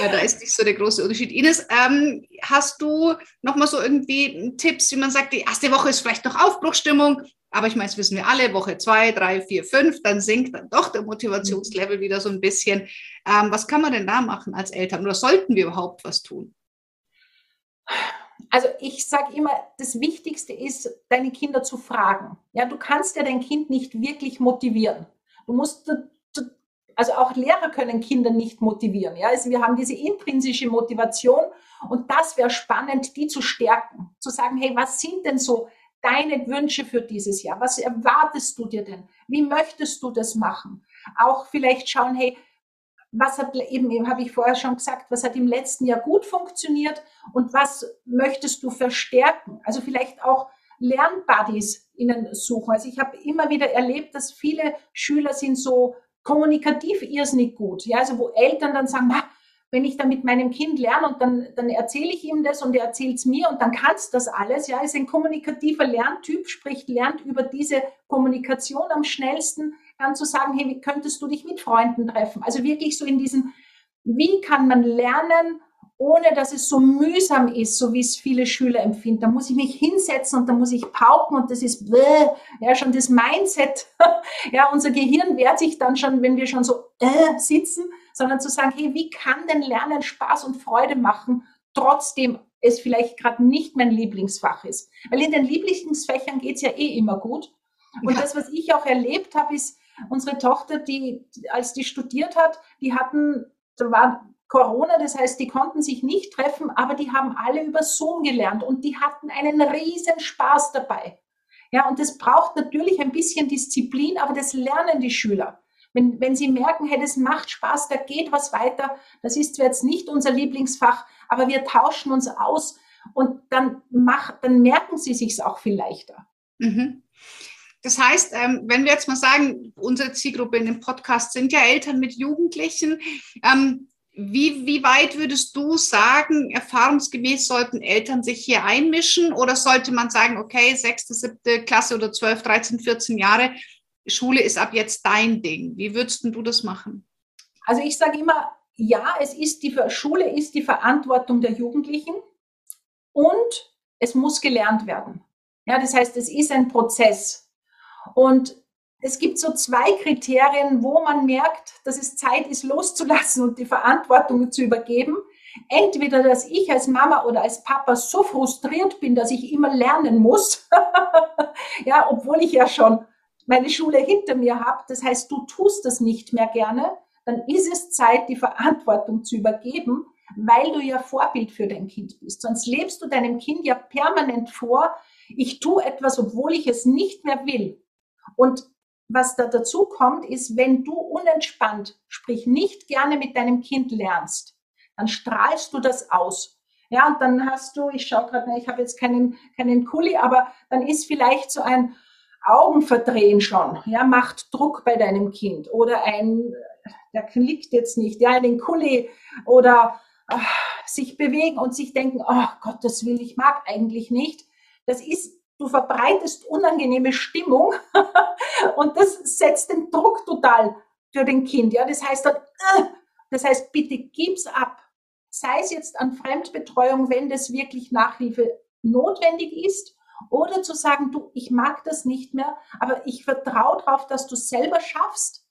ja, 0.00 0.08
da 0.08 0.18
ist 0.18 0.40
nicht 0.40 0.54
so 0.54 0.62
der 0.62 0.74
große 0.74 1.02
Unterschied. 1.02 1.32
Ines, 1.32 1.66
ähm, 1.68 2.24
hast 2.42 2.80
du 2.80 3.14
noch 3.42 3.56
mal 3.56 3.66
so 3.66 3.80
irgendwie 3.80 4.54
Tipps, 4.56 4.92
wie 4.92 4.96
man 4.96 5.10
sagt, 5.10 5.32
die 5.32 5.40
erste 5.40 5.72
Woche 5.72 5.88
ist 5.88 6.00
vielleicht 6.00 6.24
noch 6.24 6.40
Aufbruchstimmung, 6.40 7.22
aber 7.50 7.66
ich 7.66 7.76
meine, 7.76 7.88
das 7.88 7.96
wissen 7.96 8.16
wir 8.16 8.26
alle, 8.26 8.52
Woche 8.52 8.78
zwei, 8.78 9.12
drei, 9.12 9.40
vier, 9.40 9.64
fünf, 9.64 10.02
dann 10.02 10.20
sinkt 10.20 10.54
dann 10.54 10.68
doch 10.68 10.88
der 10.88 11.02
Motivationslevel 11.02 12.00
wieder 12.00 12.20
so 12.20 12.28
ein 12.28 12.40
bisschen. 12.40 12.88
Ähm, 13.26 13.50
was 13.50 13.66
kann 13.66 13.80
man 13.80 13.92
denn 13.92 14.06
da 14.06 14.20
machen 14.20 14.54
als 14.54 14.70
Eltern? 14.70 15.02
Oder 15.02 15.14
sollten 15.14 15.54
wir 15.54 15.66
überhaupt 15.66 16.04
was 16.04 16.22
tun? 16.22 16.54
Also 18.50 18.68
ich 18.80 19.06
sage 19.06 19.34
immer, 19.34 19.50
das 19.78 20.00
Wichtigste 20.00 20.52
ist, 20.52 20.88
deine 21.08 21.30
Kinder 21.30 21.62
zu 21.62 21.78
fragen. 21.78 22.36
Ja, 22.52 22.66
du 22.66 22.76
kannst 22.76 23.16
ja 23.16 23.22
dein 23.22 23.40
Kind 23.40 23.70
nicht 23.70 24.00
wirklich 24.00 24.40
motivieren. 24.40 25.06
Du 25.46 25.52
musst, 25.52 25.90
also 26.94 27.12
auch 27.12 27.34
Lehrer 27.36 27.70
können 27.70 28.00
Kinder 28.00 28.30
nicht 28.30 28.60
motivieren. 28.60 29.16
Ja, 29.16 29.28
also 29.28 29.50
wir 29.50 29.62
haben 29.62 29.76
diese 29.76 29.94
intrinsische 29.94 30.68
Motivation 30.68 31.44
und 31.88 32.10
das 32.10 32.36
wäre 32.36 32.50
spannend, 32.50 33.16
die 33.16 33.26
zu 33.26 33.42
stärken. 33.42 34.10
Zu 34.18 34.30
sagen, 34.30 34.56
hey, 34.56 34.74
was 34.74 35.00
sind 35.00 35.24
denn 35.24 35.38
so 35.38 35.68
deine 36.02 36.46
Wünsche 36.46 36.84
für 36.84 37.00
dieses 37.00 37.42
Jahr? 37.42 37.60
Was 37.60 37.78
erwartest 37.78 38.58
du 38.58 38.66
dir 38.66 38.84
denn? 38.84 39.08
Wie 39.28 39.42
möchtest 39.42 40.02
du 40.02 40.10
das 40.10 40.34
machen? 40.34 40.84
Auch 41.18 41.46
vielleicht 41.46 41.88
schauen, 41.88 42.14
hey, 42.14 42.36
was 43.12 43.38
hat 43.38 43.54
eben, 43.54 43.90
eben 43.90 44.08
habe 44.08 44.22
ich 44.22 44.32
vorher 44.32 44.56
schon 44.56 44.76
gesagt, 44.76 45.10
was 45.10 45.24
hat 45.24 45.36
im 45.36 45.46
letzten 45.46 45.86
Jahr 45.86 46.00
gut 46.00 46.26
funktioniert 46.26 47.02
und 47.32 47.52
was 47.52 47.86
möchtest 48.04 48.62
du 48.62 48.70
verstärken? 48.70 49.60
Also 49.64 49.80
vielleicht 49.80 50.22
auch 50.22 50.50
Lernbuddies 50.78 51.88
ihnen 51.94 52.34
suchen. 52.34 52.72
Also 52.72 52.88
ich 52.88 52.98
habe 52.98 53.16
immer 53.18 53.48
wieder 53.48 53.70
erlebt, 53.70 54.14
dass 54.14 54.32
viele 54.32 54.74
Schüler 54.92 55.32
sind 55.32 55.56
so 55.56 55.96
kommunikativ 56.22 57.02
irrsinnig 57.02 57.54
gut. 57.54 57.86
Ja, 57.86 57.98
also 57.98 58.18
wo 58.18 58.30
Eltern 58.30 58.74
dann 58.74 58.88
sagen, 58.88 59.08
wenn 59.70 59.84
ich 59.84 59.96
dann 59.96 60.08
mit 60.08 60.24
meinem 60.24 60.50
Kind 60.50 60.78
lerne 60.78 61.08
und 61.08 61.20
dann, 61.20 61.48
dann 61.56 61.68
erzähle 61.68 62.12
ich 62.12 62.24
ihm 62.24 62.44
das 62.44 62.62
und 62.62 62.74
er 62.76 62.84
erzählt 62.84 63.16
es 63.16 63.26
mir 63.26 63.48
und 63.50 63.60
dann 63.60 63.72
kannst 63.72 64.14
das 64.14 64.28
alles, 64.28 64.68
ja, 64.68 64.80
ist 64.80 64.94
ein 64.94 65.06
kommunikativer 65.06 65.86
Lerntyp, 65.86 66.48
sprich 66.48 66.86
lernt 66.86 67.20
über 67.22 67.42
diese 67.42 67.82
Kommunikation 68.06 68.90
am 68.90 69.02
schnellsten, 69.02 69.74
dann 69.98 70.14
zu 70.14 70.24
sagen, 70.24 70.56
hey, 70.56 70.68
wie 70.68 70.80
könntest 70.80 71.20
du 71.20 71.26
dich 71.26 71.44
mit 71.44 71.60
Freunden 71.60 72.06
treffen? 72.06 72.42
Also 72.42 72.62
wirklich 72.62 72.96
so 72.96 73.04
in 73.04 73.18
diesem, 73.18 73.52
wie 74.04 74.40
kann 74.40 74.68
man 74.68 74.82
lernen, 74.82 75.60
ohne 75.98 76.34
dass 76.34 76.52
es 76.52 76.68
so 76.68 76.78
mühsam 76.78 77.48
ist, 77.48 77.78
so 77.78 77.92
wie 77.92 78.00
es 78.00 78.16
viele 78.16 78.44
Schüler 78.46 78.80
empfinden. 78.80 79.20
Da 79.20 79.28
muss 79.28 79.48
ich 79.48 79.56
mich 79.56 79.76
hinsetzen 79.76 80.40
und 80.40 80.48
da 80.48 80.52
muss 80.52 80.70
ich 80.70 80.92
pauken 80.92 81.38
und 81.38 81.50
das 81.50 81.62
ist 81.62 81.86
bläh, 81.86 82.28
ja 82.60 82.74
schon 82.74 82.92
das 82.92 83.08
Mindset. 83.08 83.86
ja, 84.52 84.70
unser 84.70 84.90
Gehirn 84.90 85.36
wehrt 85.38 85.58
sich 85.58 85.78
dann 85.78 85.96
schon, 85.96 86.20
wenn 86.20 86.36
wir 86.36 86.46
schon 86.46 86.64
so 86.64 86.84
äh, 87.00 87.38
sitzen 87.38 87.84
sondern 88.16 88.40
zu 88.40 88.48
sagen, 88.48 88.72
hey, 88.74 88.94
wie 88.94 89.10
kann 89.10 89.46
denn 89.46 89.60
Lernen 89.60 90.00
Spaß 90.00 90.44
und 90.44 90.56
Freude 90.56 90.96
machen, 90.96 91.46
trotzdem 91.74 92.38
es 92.62 92.80
vielleicht 92.80 93.18
gerade 93.18 93.44
nicht 93.44 93.76
mein 93.76 93.90
Lieblingsfach 93.90 94.64
ist. 94.64 94.90
Weil 95.10 95.20
in 95.20 95.32
den 95.32 95.44
Lieblingsfächern 95.44 96.38
geht 96.38 96.56
es 96.56 96.62
ja 96.62 96.70
eh 96.70 96.96
immer 96.96 97.18
gut. 97.18 97.52
Und 98.02 98.14
ja. 98.14 98.22
das, 98.22 98.34
was 98.34 98.48
ich 98.48 98.72
auch 98.72 98.86
erlebt 98.86 99.34
habe, 99.34 99.54
ist, 99.54 99.78
unsere 100.08 100.38
Tochter, 100.38 100.78
die, 100.78 101.26
als 101.50 101.74
die 101.74 101.84
studiert 101.84 102.36
hat, 102.36 102.58
die 102.80 102.94
hatten, 102.94 103.44
da 103.76 103.90
war 103.90 104.26
Corona, 104.48 104.96
das 104.98 105.18
heißt, 105.18 105.38
die 105.38 105.48
konnten 105.48 105.82
sich 105.82 106.02
nicht 106.02 106.32
treffen, 106.32 106.70
aber 106.70 106.94
die 106.94 107.10
haben 107.12 107.36
alle 107.36 107.64
über 107.64 107.82
Zoom 107.82 108.22
gelernt 108.22 108.62
und 108.62 108.82
die 108.82 108.96
hatten 108.96 109.30
einen 109.30 109.60
riesen 109.60 110.20
Spaß 110.20 110.72
dabei. 110.72 111.18
Ja, 111.70 111.86
und 111.86 111.98
das 111.98 112.16
braucht 112.16 112.56
natürlich 112.56 112.98
ein 112.98 113.12
bisschen 113.12 113.48
Disziplin, 113.48 114.16
aber 114.16 114.32
das 114.32 114.54
lernen 114.54 115.00
die 115.00 115.10
Schüler. 115.10 115.62
Wenn, 115.96 116.20
wenn 116.20 116.36
Sie 116.36 116.48
merken, 116.48 116.86
hey, 116.86 117.00
das 117.00 117.16
macht 117.16 117.50
Spaß, 117.50 117.88
da 117.88 117.96
geht 117.96 118.30
was 118.30 118.52
weiter, 118.52 118.96
das 119.22 119.36
ist 119.36 119.56
zwar 119.56 119.66
jetzt 119.66 119.82
nicht 119.82 120.08
unser 120.08 120.30
Lieblingsfach, 120.30 121.06
aber 121.28 121.48
wir 121.48 121.64
tauschen 121.64 122.12
uns 122.12 122.28
aus 122.28 122.78
und 123.14 123.40
dann, 123.48 123.82
mach, 123.90 124.38
dann 124.42 124.60
merken 124.60 124.98
Sie 124.98 125.14
sich 125.14 125.42
auch 125.42 125.58
viel 125.58 125.74
leichter. 125.74 126.26
Mhm. 126.58 127.02
Das 127.82 127.98
heißt, 127.98 128.32
ähm, 128.34 128.64
wenn 128.66 128.84
wir 128.84 128.92
jetzt 128.92 129.08
mal 129.08 129.16
sagen, 129.16 129.72
unsere 129.76 130.12
Zielgruppe 130.12 130.58
in 130.58 130.66
dem 130.66 130.80
Podcast 130.80 131.32
sind 131.32 131.52
ja 131.52 131.60
Eltern 131.60 131.98
mit 131.98 132.12
Jugendlichen. 132.14 133.00
Ähm, 133.42 133.88
wie, 134.18 134.66
wie 134.66 134.82
weit 134.82 135.18
würdest 135.18 135.54
du 135.54 135.76
sagen, 135.76 136.50
erfahrungsgemäß 136.50 137.46
sollten 137.46 137.82
Eltern 137.82 138.22
sich 138.22 138.44
hier 138.44 138.64
einmischen 138.64 139.32
oder 139.32 139.54
sollte 139.54 139.92
man 139.92 140.10
sagen, 140.10 140.38
okay, 140.38 140.74
sechste, 140.74 141.12
siebte 141.14 141.64
Klasse 141.64 141.94
oder 141.94 142.12
zwölf, 142.12 142.42
dreizehn, 142.42 142.80
vierzehn 142.80 143.18
Jahre, 143.18 143.54
Schule 144.06 144.42
ist 144.42 144.58
ab 144.58 144.72
jetzt 144.72 145.04
dein 145.04 145.42
Ding. 145.42 145.76
Wie 145.76 145.94
würdest 145.94 146.24
du 146.24 146.42
das 146.42 146.62
machen? 146.62 147.06
Also 147.66 147.82
ich 147.82 147.98
sage 147.98 148.18
immer, 148.18 148.56
ja, 148.76 149.16
es 149.20 149.34
ist 149.34 149.62
die 149.62 149.76
Schule 149.88 150.30
ist 150.30 150.54
die 150.54 150.62
Verantwortung 150.62 151.40
der 151.40 151.52
Jugendlichen 151.52 152.14
und 153.12 153.72
es 153.98 154.14
muss 154.14 154.40
gelernt 154.40 154.86
werden. 154.86 155.24
Ja, 155.64 155.80
das 155.80 155.94
heißt, 155.94 156.16
es 156.16 156.28
ist 156.28 156.52
ein 156.52 156.68
Prozess. 156.68 157.50
Und 158.14 158.56
es 159.00 159.18
gibt 159.18 159.38
so 159.38 159.52
zwei 159.52 159.92
Kriterien, 160.02 160.82
wo 160.82 161.02
man 161.02 161.26
merkt, 161.26 161.74
dass 161.84 161.98
es 161.98 162.16
Zeit 162.16 162.46
ist, 162.46 162.62
loszulassen 162.62 163.42
und 163.42 163.58
die 163.58 163.66
Verantwortung 163.66 164.52
zu 164.52 164.62
übergeben. 164.62 165.16
Entweder, 165.68 166.22
dass 166.22 166.46
ich 166.46 166.70
als 166.70 166.86
Mama 166.86 167.24
oder 167.24 167.42
als 167.42 167.62
Papa 167.64 167.96
so 167.96 168.22
frustriert 168.22 169.00
bin, 169.00 169.14
dass 169.14 169.30
ich 169.30 169.52
immer 169.52 169.74
lernen 169.74 170.18
muss, 170.18 170.68
ja, 171.84 172.08
obwohl 172.10 172.42
ich 172.42 172.52
ja 172.52 172.68
schon 172.68 173.04
meine 173.46 173.70
Schule 173.70 173.98
hinter 173.98 174.34
mir 174.34 174.60
habe, 174.60 174.84
das 174.88 175.02
heißt, 175.02 175.30
du 175.30 175.46
tust 175.46 175.84
das 175.84 176.00
nicht 176.00 176.32
mehr 176.32 176.48
gerne, 176.48 176.96
dann 177.24 177.42
ist 177.48 177.72
es 177.72 177.90
Zeit, 177.90 178.28
die 178.28 178.36
Verantwortung 178.36 179.24
zu 179.24 179.36
übergeben, 179.36 180.06
weil 180.36 180.72
du 180.72 180.80
ja 180.80 180.98
Vorbild 180.98 181.52
für 181.52 181.66
dein 181.66 181.86
Kind 181.86 182.18
bist. 182.20 182.42
Sonst 182.42 182.66
lebst 182.66 183.02
du 183.02 183.08
deinem 183.08 183.38
Kind 183.38 183.64
ja 183.64 183.74
permanent 183.74 184.50
vor, 184.50 184.94
ich 185.28 185.60
tue 185.60 185.84
etwas, 185.84 186.18
obwohl 186.18 186.52
ich 186.52 186.66
es 186.66 186.84
nicht 186.84 187.24
mehr 187.24 187.46
will. 187.46 187.82
Und 188.36 188.68
was 189.08 189.36
da 189.36 189.46
dazu 189.46 189.86
kommt, 189.86 190.24
ist, 190.24 190.56
wenn 190.56 190.84
du 190.84 190.92
unentspannt, 190.92 191.98
sprich 192.08 192.46
nicht 192.46 192.88
gerne 192.88 193.16
mit 193.16 193.36
deinem 193.36 193.60
Kind 193.60 193.92
lernst, 193.92 194.56
dann 194.96 195.08
strahlst 195.08 195.72
du 195.72 195.78
das 195.80 196.10
aus. 196.10 196.60
Ja, 196.90 197.08
und 197.08 197.20
dann 197.20 197.48
hast 197.50 197.76
du, 197.76 197.88
ich 197.90 198.06
schaue 198.06 198.26
gerade, 198.26 198.52
ich 198.58 198.68
habe 198.68 198.80
jetzt 198.80 198.98
keinen, 198.98 199.36
keinen 199.56 199.84
Kuli, 199.84 200.16
aber 200.16 200.52
dann 200.70 200.86
ist 200.86 201.06
vielleicht 201.06 201.50
so 201.50 201.62
ein 201.62 201.96
Augenverdrehen 202.46 203.40
schon, 203.40 203.80
ja, 203.86 204.04
macht 204.04 204.54
Druck 204.54 204.84
bei 204.84 204.96
deinem 204.96 205.32
Kind 205.32 205.72
oder 205.72 206.04
ein, 206.04 206.54
der 207.12 207.22
klickt 207.22 207.72
jetzt 207.72 207.98
nicht, 207.98 208.20
ja, 208.20 208.30
einen 208.30 208.58
Kuli 208.58 209.10
oder 209.44 210.00
ach, 210.28 210.54
sich 210.86 211.16
bewegen 211.16 211.58
und 211.58 211.74
sich 211.74 211.92
denken, 211.92 212.22
oh 212.26 212.46
Gott, 212.62 212.78
das 212.82 213.04
will 213.04 213.20
ich 213.20 213.36
mag 213.36 213.62
eigentlich 213.66 214.10
nicht. 214.10 214.46
Das 214.86 215.00
ist, 215.00 215.40
du 215.58 215.68
verbreitest 215.68 216.46
unangenehme 216.46 217.12
Stimmung 217.12 217.74
und 218.76 218.96
das 218.96 219.38
setzt 219.38 219.70
den 219.72 219.90
Druck 219.90 220.24
total 220.26 220.76
für 221.12 221.24
den 221.24 221.44
Kind. 221.44 221.72
Ja, 221.72 221.84
das 221.84 222.06
heißt 222.06 222.26
dann, 222.26 222.36
äh, 222.36 222.82
das 223.30 223.44
heißt, 223.44 223.72
bitte 223.72 223.98
gib's 223.98 224.46
ab. 224.46 224.80
Sei 225.30 225.60
es 225.60 225.70
jetzt 225.70 225.98
an 225.98 226.12
Fremdbetreuung, 226.12 227.10
wenn 227.10 227.28
das 227.28 227.52
wirklich 227.52 227.90
Nachhilfe 227.90 228.60
notwendig 228.82 229.52
ist, 229.52 229.95
oder 230.30 230.62
zu 230.62 230.74
sagen, 230.74 231.12
du, 231.12 231.30
ich 231.34 231.50
mag 231.50 231.84
das 231.84 232.04
nicht 232.04 232.34
mehr, 232.34 232.56
aber 232.80 233.06
ich 233.06 233.24
vertraue 233.24 233.82
darauf, 233.84 234.06
dass 234.06 234.26
du 234.26 234.34
es 234.34 234.48
selber 234.48 234.80
schaffst. 234.80 235.46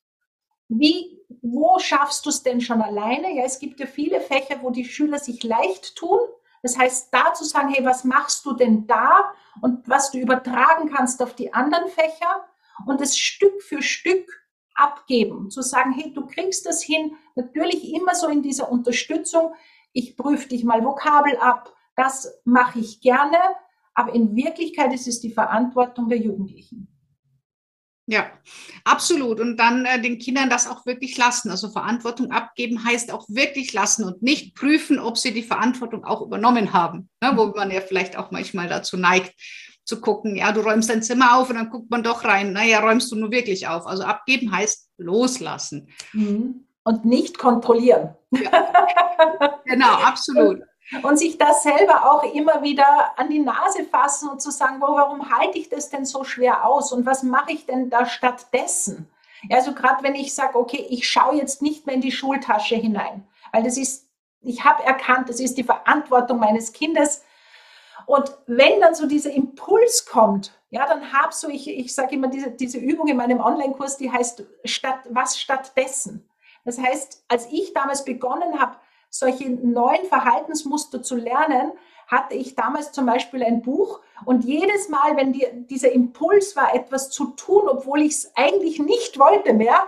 Wie, 0.67 1.22
wo 1.41 1.77
schaffst 1.79 2.25
du 2.25 2.29
es 2.29 2.43
denn 2.43 2.62
schon 2.62 2.81
alleine? 2.81 3.36
Ja, 3.36 3.43
es 3.43 3.60
gibt 3.60 3.79
ja 3.79 3.86
viele 3.86 4.19
Fächer, 4.19 4.62
wo 4.62 4.72
die 4.72 4.86
Schüler 4.86 5.19
sich 5.19 5.43
leicht 5.43 5.95
tun. 5.95 6.19
Das 6.63 6.77
heißt, 6.77 7.13
da 7.13 7.34
zu 7.34 7.43
sagen, 7.43 7.69
hey, 7.69 7.86
was 7.86 8.03
machst 8.03 8.45
du 8.45 8.53
denn 8.53 8.88
da 8.88 9.31
und 9.62 9.88
was 9.88 10.12
du 10.12 10.17
übertragen 10.17 10.91
kannst 10.91 11.22
auf 11.22 11.36
die 11.36 11.53
anderen 11.53 11.88
Fächer 11.89 12.48
und 12.88 13.01
es 13.01 13.17
Stück 13.17 13.62
für 13.62 13.84
Stück 13.84 14.27
abgeben, 14.74 15.50
zu 15.51 15.62
sagen, 15.62 15.93
hey, 15.93 16.12
du 16.13 16.25
kriegst 16.25 16.65
das 16.65 16.81
hin, 16.81 17.15
natürlich 17.36 17.93
immer 17.93 18.15
so 18.15 18.27
in 18.27 18.41
dieser 18.41 18.69
Unterstützung, 18.72 19.53
ich 19.93 20.17
prüfe 20.17 20.50
dich 20.50 20.63
mal 20.63 20.84
Vokabel 20.84 21.38
ab, 21.38 21.74
das 21.95 22.41
mache 22.43 22.79
ich 22.79 23.00
gerne, 23.00 23.38
aber 23.95 24.13
in 24.13 24.35
Wirklichkeit 24.35 24.93
ist 24.93 25.07
es 25.07 25.21
die 25.21 25.31
Verantwortung 25.31 26.09
der 26.09 26.19
Jugendlichen. 26.19 26.87
Ja, 28.07 28.27
absolut. 28.83 29.39
Und 29.39 29.57
dann 29.57 29.85
äh, 29.85 29.99
den 29.99 30.19
Kindern 30.19 30.49
das 30.49 30.69
auch 30.69 30.85
wirklich 30.85 31.17
lassen. 31.17 31.49
Also 31.49 31.69
Verantwortung 31.69 32.29
abgeben 32.29 32.83
heißt 32.83 33.11
auch 33.11 33.25
wirklich 33.29 33.73
lassen 33.73 34.03
und 34.03 34.21
nicht 34.21 34.55
prüfen, 34.55 34.99
ob 34.99 35.17
sie 35.17 35.33
die 35.33 35.41
Verantwortung 35.41 36.05
auch 36.05 36.21
übernommen 36.21 36.71
haben. 36.71 37.09
Ne? 37.21 37.31
Wo 37.35 37.47
man 37.47 37.71
ja 37.71 37.81
vielleicht 37.81 38.15
auch 38.15 38.29
manchmal 38.29 38.67
dazu 38.67 38.95
neigt, 38.95 39.33
zu 39.85 40.01
gucken, 40.01 40.35
ja, 40.35 40.51
du 40.51 40.61
räumst 40.61 40.89
dein 40.89 41.03
Zimmer 41.03 41.37
auf 41.37 41.49
und 41.49 41.55
dann 41.55 41.69
guckt 41.69 41.89
man 41.89 42.03
doch 42.03 42.23
rein, 42.23 42.53
naja, 42.53 42.79
räumst 42.79 43.11
du 43.11 43.15
nur 43.15 43.31
wirklich 43.31 43.67
auf. 43.67 43.87
Also 43.87 44.03
abgeben 44.03 44.51
heißt 44.51 44.89
loslassen. 44.97 45.89
Mhm. 46.13 46.67
Und 46.83 47.05
nicht 47.05 47.39
kontrollieren. 47.39 48.15
Ja. 48.31 49.61
genau, 49.65 49.93
absolut. 49.93 50.61
Und 51.01 51.17
sich 51.17 51.37
das 51.39 51.63
selber 51.63 52.11
auch 52.11 52.23
immer 52.33 52.61
wieder 52.61 53.17
an 53.17 53.29
die 53.29 53.39
Nase 53.39 53.85
fassen 53.85 54.29
und 54.29 54.41
zu 54.41 54.51
sagen, 54.51 54.79
wo, 54.79 54.85
warum 54.95 55.35
halte 55.35 55.57
ich 55.57 55.67
das 55.67 55.89
denn 55.89 56.05
so 56.05 56.23
schwer 56.23 56.65
aus 56.65 56.91
und 56.91 57.07
was 57.07 57.23
mache 57.23 57.53
ich 57.53 57.65
denn 57.65 57.89
da 57.89 58.05
stattdessen? 58.05 59.09
Also 59.49 59.73
gerade 59.73 60.03
wenn 60.03 60.13
ich 60.13 60.35
sage, 60.35 60.57
okay, 60.57 60.85
ich 60.89 61.09
schaue 61.09 61.35
jetzt 61.35 61.61
nicht 61.61 61.85
mehr 61.85 61.95
in 61.95 62.01
die 62.01 62.11
Schultasche 62.11 62.75
hinein, 62.75 63.27
weil 63.51 63.63
das 63.63 63.77
ist, 63.77 64.07
ich 64.41 64.63
habe 64.63 64.83
erkannt, 64.83 65.29
das 65.29 65.39
ist 65.39 65.57
die 65.57 65.63
Verantwortung 65.63 66.39
meines 66.39 66.71
Kindes, 66.71 67.23
und 68.05 68.37
wenn 68.45 68.79
dann 68.81 68.93
so 68.93 69.07
dieser 69.07 69.31
Impuls 69.31 70.05
kommt, 70.05 70.51
ja, 70.69 70.85
dann 70.87 71.11
hab 71.13 71.33
so, 71.33 71.49
ich, 71.49 71.67
ich 71.67 71.93
sage 71.93 72.15
immer 72.15 72.27
diese, 72.27 72.51
diese 72.51 72.77
Übung 72.77 73.07
in 73.07 73.17
meinem 73.17 73.39
Online-Kurs, 73.39 73.97
die 73.97 74.11
heißt 74.11 74.43
statt, 74.63 74.99
was 75.09 75.39
stattdessen. 75.39 76.29
Das 76.65 76.77
heißt, 76.77 77.23
als 77.27 77.47
ich 77.51 77.73
damals 77.73 78.05
begonnen 78.05 78.59
habe, 78.59 78.75
solche 79.19 79.50
neuen 79.50 80.05
Verhaltensmuster 80.05 81.01
zu 81.01 81.15
lernen, 81.15 81.72
hatte 82.07 82.36
ich 82.36 82.55
damals 82.55 82.91
zum 82.91 83.05
Beispiel 83.05 83.43
ein 83.43 83.62
Buch 83.62 84.01
und 84.25 84.43
jedes 84.43 84.89
Mal, 84.89 85.15
wenn 85.15 85.34
die, 85.34 85.48
dieser 85.69 85.91
Impuls 85.91 86.55
war, 86.55 86.75
etwas 86.75 87.10
zu 87.10 87.27
tun, 87.31 87.67
obwohl 87.67 88.01
ich 88.01 88.13
es 88.13 88.31
eigentlich 88.36 88.79
nicht 88.79 89.17
wollte 89.17 89.53
mehr, 89.53 89.88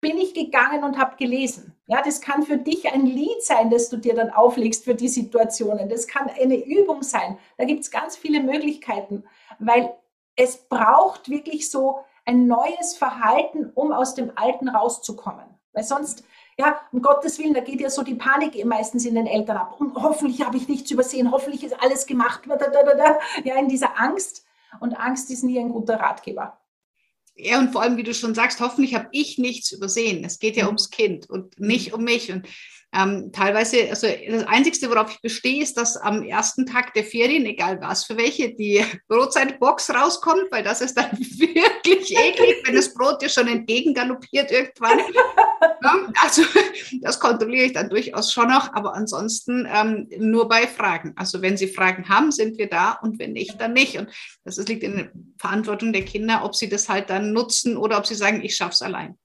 bin 0.00 0.18
ich 0.18 0.34
gegangen 0.34 0.84
und 0.84 0.98
habe 0.98 1.16
gelesen. 1.16 1.74
Ja, 1.86 2.02
das 2.02 2.20
kann 2.20 2.42
für 2.42 2.58
dich 2.58 2.92
ein 2.92 3.06
Lied 3.06 3.42
sein, 3.42 3.70
das 3.70 3.88
du 3.88 3.96
dir 3.96 4.14
dann 4.14 4.30
auflegst 4.30 4.84
für 4.84 4.94
die 4.94 5.08
Situationen. 5.08 5.88
Das 5.88 6.06
kann 6.06 6.28
eine 6.28 6.62
Übung 6.62 7.02
sein. 7.02 7.38
Da 7.56 7.64
gibt 7.64 7.84
es 7.84 7.90
ganz 7.90 8.16
viele 8.16 8.42
Möglichkeiten, 8.42 9.24
weil 9.58 9.94
es 10.36 10.56
braucht 10.68 11.30
wirklich 11.30 11.70
so 11.70 12.00
ein 12.26 12.46
neues 12.46 12.96
Verhalten, 12.96 13.70
um 13.74 13.92
aus 13.92 14.14
dem 14.14 14.32
Alten 14.36 14.68
rauszukommen. 14.68 15.46
Weil 15.72 15.84
sonst, 15.84 16.24
ja, 16.58 16.80
um 16.92 17.02
Gottes 17.02 17.38
Willen, 17.38 17.54
da 17.54 17.60
geht 17.60 17.80
ja 17.80 17.90
so 17.90 18.02
die 18.02 18.14
Panik 18.14 18.64
meistens 18.64 19.04
in 19.04 19.14
den 19.14 19.26
Eltern 19.26 19.56
ab. 19.56 19.76
Und 19.80 19.94
hoffentlich 19.96 20.44
habe 20.44 20.56
ich 20.56 20.68
nichts 20.68 20.90
übersehen, 20.90 21.30
hoffentlich 21.30 21.64
ist 21.64 21.80
alles 21.80 22.06
gemacht. 22.06 22.42
Ja, 23.44 23.58
in 23.58 23.68
dieser 23.68 24.00
Angst. 24.00 24.44
Und 24.80 24.94
Angst 24.94 25.30
ist 25.30 25.44
nie 25.44 25.58
ein 25.58 25.70
guter 25.70 26.00
Ratgeber 26.00 26.58
ja, 27.36 27.58
und 27.58 27.72
vor 27.72 27.82
allem, 27.82 27.96
wie 27.96 28.04
du 28.04 28.14
schon 28.14 28.34
sagst, 28.34 28.60
hoffentlich 28.60 28.94
habe 28.94 29.08
ich 29.10 29.38
nichts 29.38 29.72
übersehen. 29.72 30.24
Es 30.24 30.38
geht 30.38 30.56
ja 30.56 30.64
mhm. 30.64 30.68
ums 30.68 30.90
Kind 30.90 31.28
und 31.28 31.58
nicht 31.58 31.92
um 31.92 32.04
mich. 32.04 32.30
Und 32.30 32.46
ähm, 32.94 33.32
teilweise, 33.32 33.88
also 33.90 34.06
das 34.06 34.46
Einzige, 34.46 34.88
worauf 34.88 35.10
ich 35.10 35.20
bestehe, 35.20 35.62
ist, 35.62 35.76
dass 35.76 35.96
am 35.96 36.22
ersten 36.22 36.64
Tag 36.64 36.94
der 36.94 37.04
Ferien, 37.04 37.44
egal 37.44 37.80
was 37.80 38.04
für 38.04 38.16
welche, 38.16 38.54
die 38.54 38.84
Brotzeitbox 39.08 39.90
rauskommt, 39.90 40.44
weil 40.50 40.62
das 40.62 40.80
ist 40.80 40.96
dann 40.96 41.10
wirklich 41.18 42.16
eklig, 42.16 42.62
wenn 42.64 42.76
das 42.76 42.94
Brot 42.94 43.20
dir 43.20 43.28
schon 43.28 43.48
entgegengaloppiert 43.48 44.50
irgendwann. 44.50 44.98
ja, 45.82 46.12
also 46.22 46.42
das 47.02 47.18
kontrolliere 47.18 47.66
ich 47.66 47.72
dann 47.72 47.90
durchaus 47.90 48.32
schon 48.32 48.48
noch, 48.48 48.72
aber 48.74 48.94
ansonsten 48.94 49.68
ähm, 49.72 50.08
nur 50.18 50.48
bei 50.48 50.66
Fragen. 50.66 51.12
Also 51.16 51.42
wenn 51.42 51.56
Sie 51.56 51.68
Fragen 51.68 52.08
haben, 52.08 52.30
sind 52.30 52.58
wir 52.58 52.68
da 52.68 52.92
und 53.02 53.18
wenn 53.18 53.32
nicht, 53.32 53.60
dann 53.60 53.72
nicht. 53.72 53.98
Und 53.98 54.08
das 54.44 54.56
liegt 54.68 54.82
in 54.82 54.96
der 54.96 55.10
Verantwortung 55.38 55.92
der 55.92 56.04
Kinder, 56.04 56.44
ob 56.44 56.54
sie 56.54 56.68
das 56.68 56.88
halt 56.88 57.10
dann 57.10 57.32
nutzen 57.32 57.76
oder 57.76 57.98
ob 57.98 58.06
sie 58.06 58.14
sagen, 58.14 58.42
ich 58.42 58.56
schaffe 58.56 58.72
es 58.72 58.82
allein. 58.82 59.18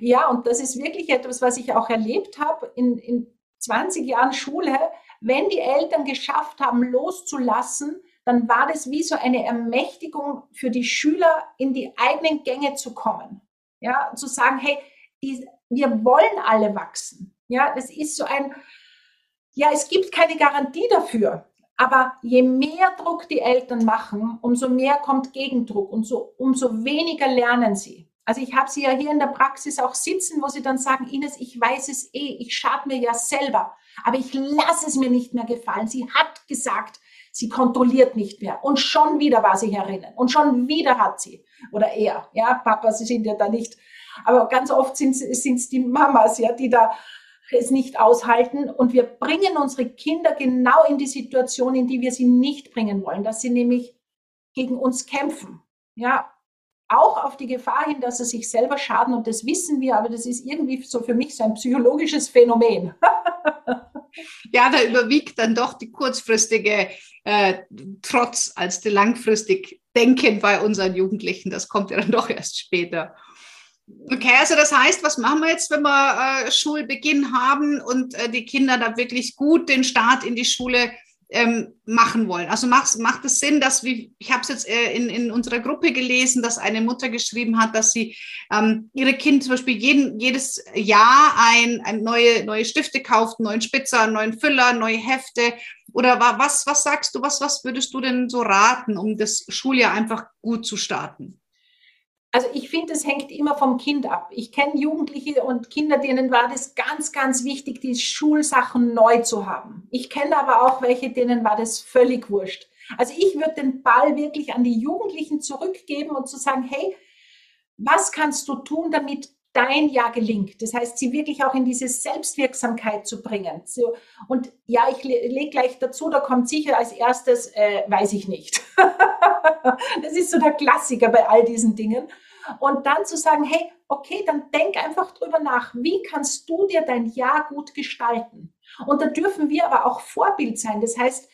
Ja, 0.00 0.28
und 0.28 0.46
das 0.46 0.60
ist 0.60 0.82
wirklich 0.82 1.08
etwas, 1.10 1.42
was 1.42 1.56
ich 1.56 1.74
auch 1.74 1.90
erlebt 1.90 2.38
habe 2.38 2.72
in, 2.74 2.98
in 2.98 3.26
20 3.58 4.06
Jahren 4.06 4.32
Schule. 4.32 4.78
Wenn 5.20 5.48
die 5.48 5.60
Eltern 5.60 6.04
geschafft 6.04 6.60
haben, 6.60 6.82
loszulassen, 6.82 8.02
dann 8.24 8.48
war 8.48 8.66
das 8.66 8.90
wie 8.90 9.02
so 9.02 9.16
eine 9.16 9.44
Ermächtigung 9.44 10.44
für 10.52 10.70
die 10.70 10.84
Schüler, 10.84 11.44
in 11.58 11.72
die 11.72 11.92
eigenen 11.96 12.44
Gänge 12.44 12.74
zu 12.74 12.94
kommen. 12.94 13.40
Ja, 13.80 14.12
zu 14.14 14.28
sagen, 14.28 14.58
hey, 14.58 14.78
die, 15.22 15.48
wir 15.68 16.04
wollen 16.04 16.38
alle 16.44 16.74
wachsen. 16.74 17.36
Ja, 17.48 17.74
das 17.74 17.90
ist 17.90 18.16
so 18.16 18.24
ein, 18.24 18.54
ja, 19.54 19.70
es 19.72 19.88
gibt 19.88 20.12
keine 20.12 20.36
Garantie 20.36 20.88
dafür. 20.88 21.48
Aber 21.76 22.14
je 22.22 22.42
mehr 22.42 22.94
Druck 22.96 23.28
die 23.28 23.40
Eltern 23.40 23.84
machen, 23.84 24.38
umso 24.40 24.68
mehr 24.68 24.96
kommt 24.98 25.32
Gegendruck 25.32 25.90
und 25.90 26.04
so, 26.04 26.34
umso 26.38 26.84
weniger 26.84 27.26
lernen 27.26 27.74
sie. 27.74 28.11
Also 28.24 28.40
ich 28.40 28.54
habe 28.54 28.70
sie 28.70 28.84
ja 28.84 28.90
hier 28.90 29.10
in 29.10 29.18
der 29.18 29.26
Praxis 29.26 29.78
auch 29.78 29.94
sitzen, 29.94 30.40
wo 30.42 30.48
sie 30.48 30.62
dann 30.62 30.78
sagen, 30.78 31.08
Ines, 31.08 31.40
ich 31.40 31.60
weiß 31.60 31.88
es 31.88 32.12
eh, 32.14 32.36
ich 32.38 32.56
schade 32.56 32.86
mir 32.86 32.98
ja 32.98 33.14
selber, 33.14 33.76
aber 34.04 34.16
ich 34.16 34.32
lasse 34.32 34.86
es 34.86 34.96
mir 34.96 35.10
nicht 35.10 35.34
mehr 35.34 35.44
gefallen. 35.44 35.88
Sie 35.88 36.08
hat 36.12 36.46
gesagt, 36.46 37.00
sie 37.32 37.48
kontrolliert 37.48 38.14
nicht 38.14 38.40
mehr. 38.40 38.62
Und 38.62 38.78
schon 38.78 39.18
wieder 39.18 39.42
war 39.42 39.56
sie 39.56 39.74
herinnen. 39.74 40.12
Und 40.14 40.30
schon 40.30 40.68
wieder 40.68 40.98
hat 40.98 41.20
sie. 41.20 41.44
Oder 41.72 41.92
er. 41.92 42.28
Ja, 42.32 42.54
Papa, 42.62 42.92
sie 42.92 43.06
sind 43.06 43.24
ja 43.24 43.34
da 43.34 43.48
nicht. 43.48 43.76
Aber 44.24 44.46
ganz 44.48 44.70
oft 44.70 44.96
sind 44.96 45.16
es 45.20 45.68
die 45.68 45.80
Mamas, 45.80 46.38
ja, 46.38 46.52
die 46.52 46.68
da 46.68 46.92
es 47.50 47.70
nicht 47.70 47.98
aushalten. 47.98 48.70
Und 48.70 48.92
wir 48.92 49.02
bringen 49.02 49.56
unsere 49.56 49.88
Kinder 49.88 50.34
genau 50.34 50.84
in 50.88 50.98
die 50.98 51.06
Situation, 51.06 51.74
in 51.74 51.86
die 51.86 52.00
wir 52.00 52.12
sie 52.12 52.26
nicht 52.26 52.72
bringen 52.72 53.04
wollen, 53.04 53.24
dass 53.24 53.40
sie 53.40 53.50
nämlich 53.50 53.96
gegen 54.54 54.76
uns 54.78 55.06
kämpfen. 55.06 55.62
Ja, 55.94 56.30
auch 56.92 57.24
auf 57.24 57.36
die 57.36 57.46
Gefahr 57.46 57.86
hin, 57.86 58.00
dass 58.00 58.18
sie 58.18 58.24
sich 58.24 58.50
selber 58.50 58.78
schaden. 58.78 59.14
Und 59.14 59.26
das 59.26 59.44
wissen 59.46 59.80
wir, 59.80 59.96
aber 59.96 60.08
das 60.08 60.26
ist 60.26 60.46
irgendwie 60.46 60.82
so 60.82 61.02
für 61.02 61.14
mich 61.14 61.36
so 61.36 61.44
ein 61.44 61.54
psychologisches 61.54 62.28
Phänomen. 62.28 62.94
ja, 64.52 64.70
da 64.70 64.82
überwiegt 64.82 65.38
dann 65.38 65.54
doch 65.54 65.74
die 65.74 65.90
kurzfristige 65.90 66.88
äh, 67.24 67.54
Trotz 68.02 68.52
als 68.54 68.80
die 68.80 68.90
langfristig 68.90 69.80
Denken 69.96 70.40
bei 70.40 70.60
unseren 70.60 70.94
Jugendlichen. 70.94 71.50
Das 71.50 71.68
kommt 71.68 71.90
ja 71.90 72.00
dann 72.00 72.10
doch 72.10 72.30
erst 72.30 72.58
später. 72.58 73.14
Okay, 74.06 74.32
also 74.38 74.54
das 74.54 74.72
heißt, 74.72 75.02
was 75.02 75.18
machen 75.18 75.40
wir 75.40 75.50
jetzt, 75.50 75.70
wenn 75.70 75.82
wir 75.82 76.46
äh, 76.46 76.50
Schulbeginn 76.50 77.32
haben 77.32 77.80
und 77.80 78.14
äh, 78.14 78.28
die 78.28 78.44
Kinder 78.44 78.78
da 78.78 78.96
wirklich 78.96 79.36
gut 79.36 79.68
den 79.68 79.84
Start 79.84 80.24
in 80.24 80.36
die 80.36 80.44
Schule 80.44 80.92
ähm, 81.32 81.74
machen 81.84 82.28
wollen. 82.28 82.48
Also 82.48 82.66
macht, 82.66 82.98
macht 82.98 83.24
es 83.24 83.40
Sinn, 83.40 83.60
dass 83.60 83.82
wir, 83.82 84.08
ich 84.18 84.30
habe 84.30 84.42
es 84.42 84.48
jetzt 84.48 84.68
äh, 84.68 84.92
in, 84.92 85.08
in 85.08 85.30
unserer 85.30 85.60
Gruppe 85.60 85.92
gelesen, 85.92 86.42
dass 86.42 86.58
eine 86.58 86.80
Mutter 86.80 87.08
geschrieben 87.08 87.58
hat, 87.58 87.74
dass 87.74 87.92
sie 87.92 88.16
ähm, 88.52 88.90
ihre 88.94 89.14
Kind 89.14 89.42
zum 89.42 89.52
Beispiel 89.52 89.76
jeden, 89.76 90.20
jedes 90.20 90.62
Jahr 90.74 91.34
ein, 91.36 91.80
ein 91.84 92.02
neue, 92.02 92.44
neue 92.44 92.64
Stifte 92.64 93.02
kauft, 93.02 93.40
neuen 93.40 93.60
Spitzer, 93.60 94.06
neuen 94.06 94.38
Füller, 94.38 94.72
neue 94.72 94.98
Hefte. 94.98 95.54
Oder 95.92 96.20
was, 96.20 96.66
was 96.66 96.84
sagst 96.84 97.14
du, 97.14 97.22
was, 97.22 97.40
was 97.40 97.64
würdest 97.64 97.92
du 97.92 98.00
denn 98.00 98.28
so 98.28 98.40
raten, 98.40 98.96
um 98.96 99.16
das 99.16 99.44
Schuljahr 99.48 99.92
einfach 99.92 100.24
gut 100.40 100.66
zu 100.66 100.76
starten? 100.76 101.41
Also 102.32 102.48
ich 102.54 102.70
finde, 102.70 102.94
es 102.94 103.06
hängt 103.06 103.30
immer 103.30 103.56
vom 103.56 103.76
Kind 103.76 104.06
ab. 104.06 104.30
Ich 104.30 104.52
kenne 104.52 104.80
Jugendliche 104.80 105.44
und 105.44 105.68
Kinder, 105.68 105.98
denen 105.98 106.30
war 106.30 106.48
das 106.48 106.74
ganz, 106.74 107.12
ganz 107.12 107.44
wichtig, 107.44 107.82
die 107.82 107.94
Schulsachen 107.94 108.94
neu 108.94 109.20
zu 109.20 109.44
haben. 109.46 109.86
Ich 109.90 110.08
kenne 110.08 110.38
aber 110.38 110.62
auch 110.62 110.80
welche, 110.80 111.10
denen 111.10 111.44
war 111.44 111.56
das 111.56 111.78
völlig 111.80 112.30
wurscht. 112.30 112.68
Also 112.96 113.12
ich 113.16 113.34
würde 113.34 113.54
den 113.58 113.82
Ball 113.82 114.16
wirklich 114.16 114.54
an 114.54 114.64
die 114.64 114.78
Jugendlichen 114.78 115.42
zurückgeben 115.42 116.16
und 116.16 116.26
zu 116.26 116.38
sagen, 116.38 116.62
hey, 116.62 116.96
was 117.76 118.12
kannst 118.12 118.48
du 118.48 118.56
tun, 118.56 118.90
damit 118.90 119.28
dein 119.52 119.88
Jahr 119.88 120.12
gelingt. 120.12 120.62
Das 120.62 120.72
heißt, 120.74 120.98
sie 120.98 121.12
wirklich 121.12 121.44
auch 121.44 121.54
in 121.54 121.64
diese 121.64 121.88
Selbstwirksamkeit 121.88 123.06
zu 123.06 123.22
bringen. 123.22 123.62
So, 123.64 123.94
und 124.28 124.52
ja, 124.66 124.86
ich 124.90 125.02
lege 125.04 125.50
gleich 125.50 125.78
dazu, 125.78 126.08
da 126.10 126.20
kommt 126.20 126.48
sicher 126.48 126.78
als 126.78 126.92
erstes, 126.92 127.48
äh, 127.54 127.82
weiß 127.86 128.14
ich 128.14 128.28
nicht. 128.28 128.62
das 130.02 130.12
ist 130.12 130.30
so 130.30 130.38
der 130.38 130.52
Klassiker 130.52 131.08
bei 131.08 131.28
all 131.28 131.44
diesen 131.44 131.74
Dingen. 131.74 132.08
Und 132.58 132.86
dann 132.86 133.04
zu 133.04 133.16
sagen, 133.16 133.44
hey, 133.44 133.70
okay, 133.88 134.24
dann 134.26 134.50
denk 134.50 134.76
einfach 134.76 135.12
drüber 135.12 135.38
nach, 135.38 135.74
wie 135.74 136.02
kannst 136.02 136.48
du 136.48 136.66
dir 136.66 136.82
dein 136.82 137.06
Jahr 137.06 137.46
gut 137.48 137.74
gestalten? 137.74 138.52
Und 138.86 139.02
da 139.02 139.06
dürfen 139.06 139.48
wir 139.48 139.66
aber 139.66 139.86
auch 139.86 140.00
Vorbild 140.00 140.58
sein. 140.58 140.80
Das 140.80 140.98
heißt, 140.98 141.28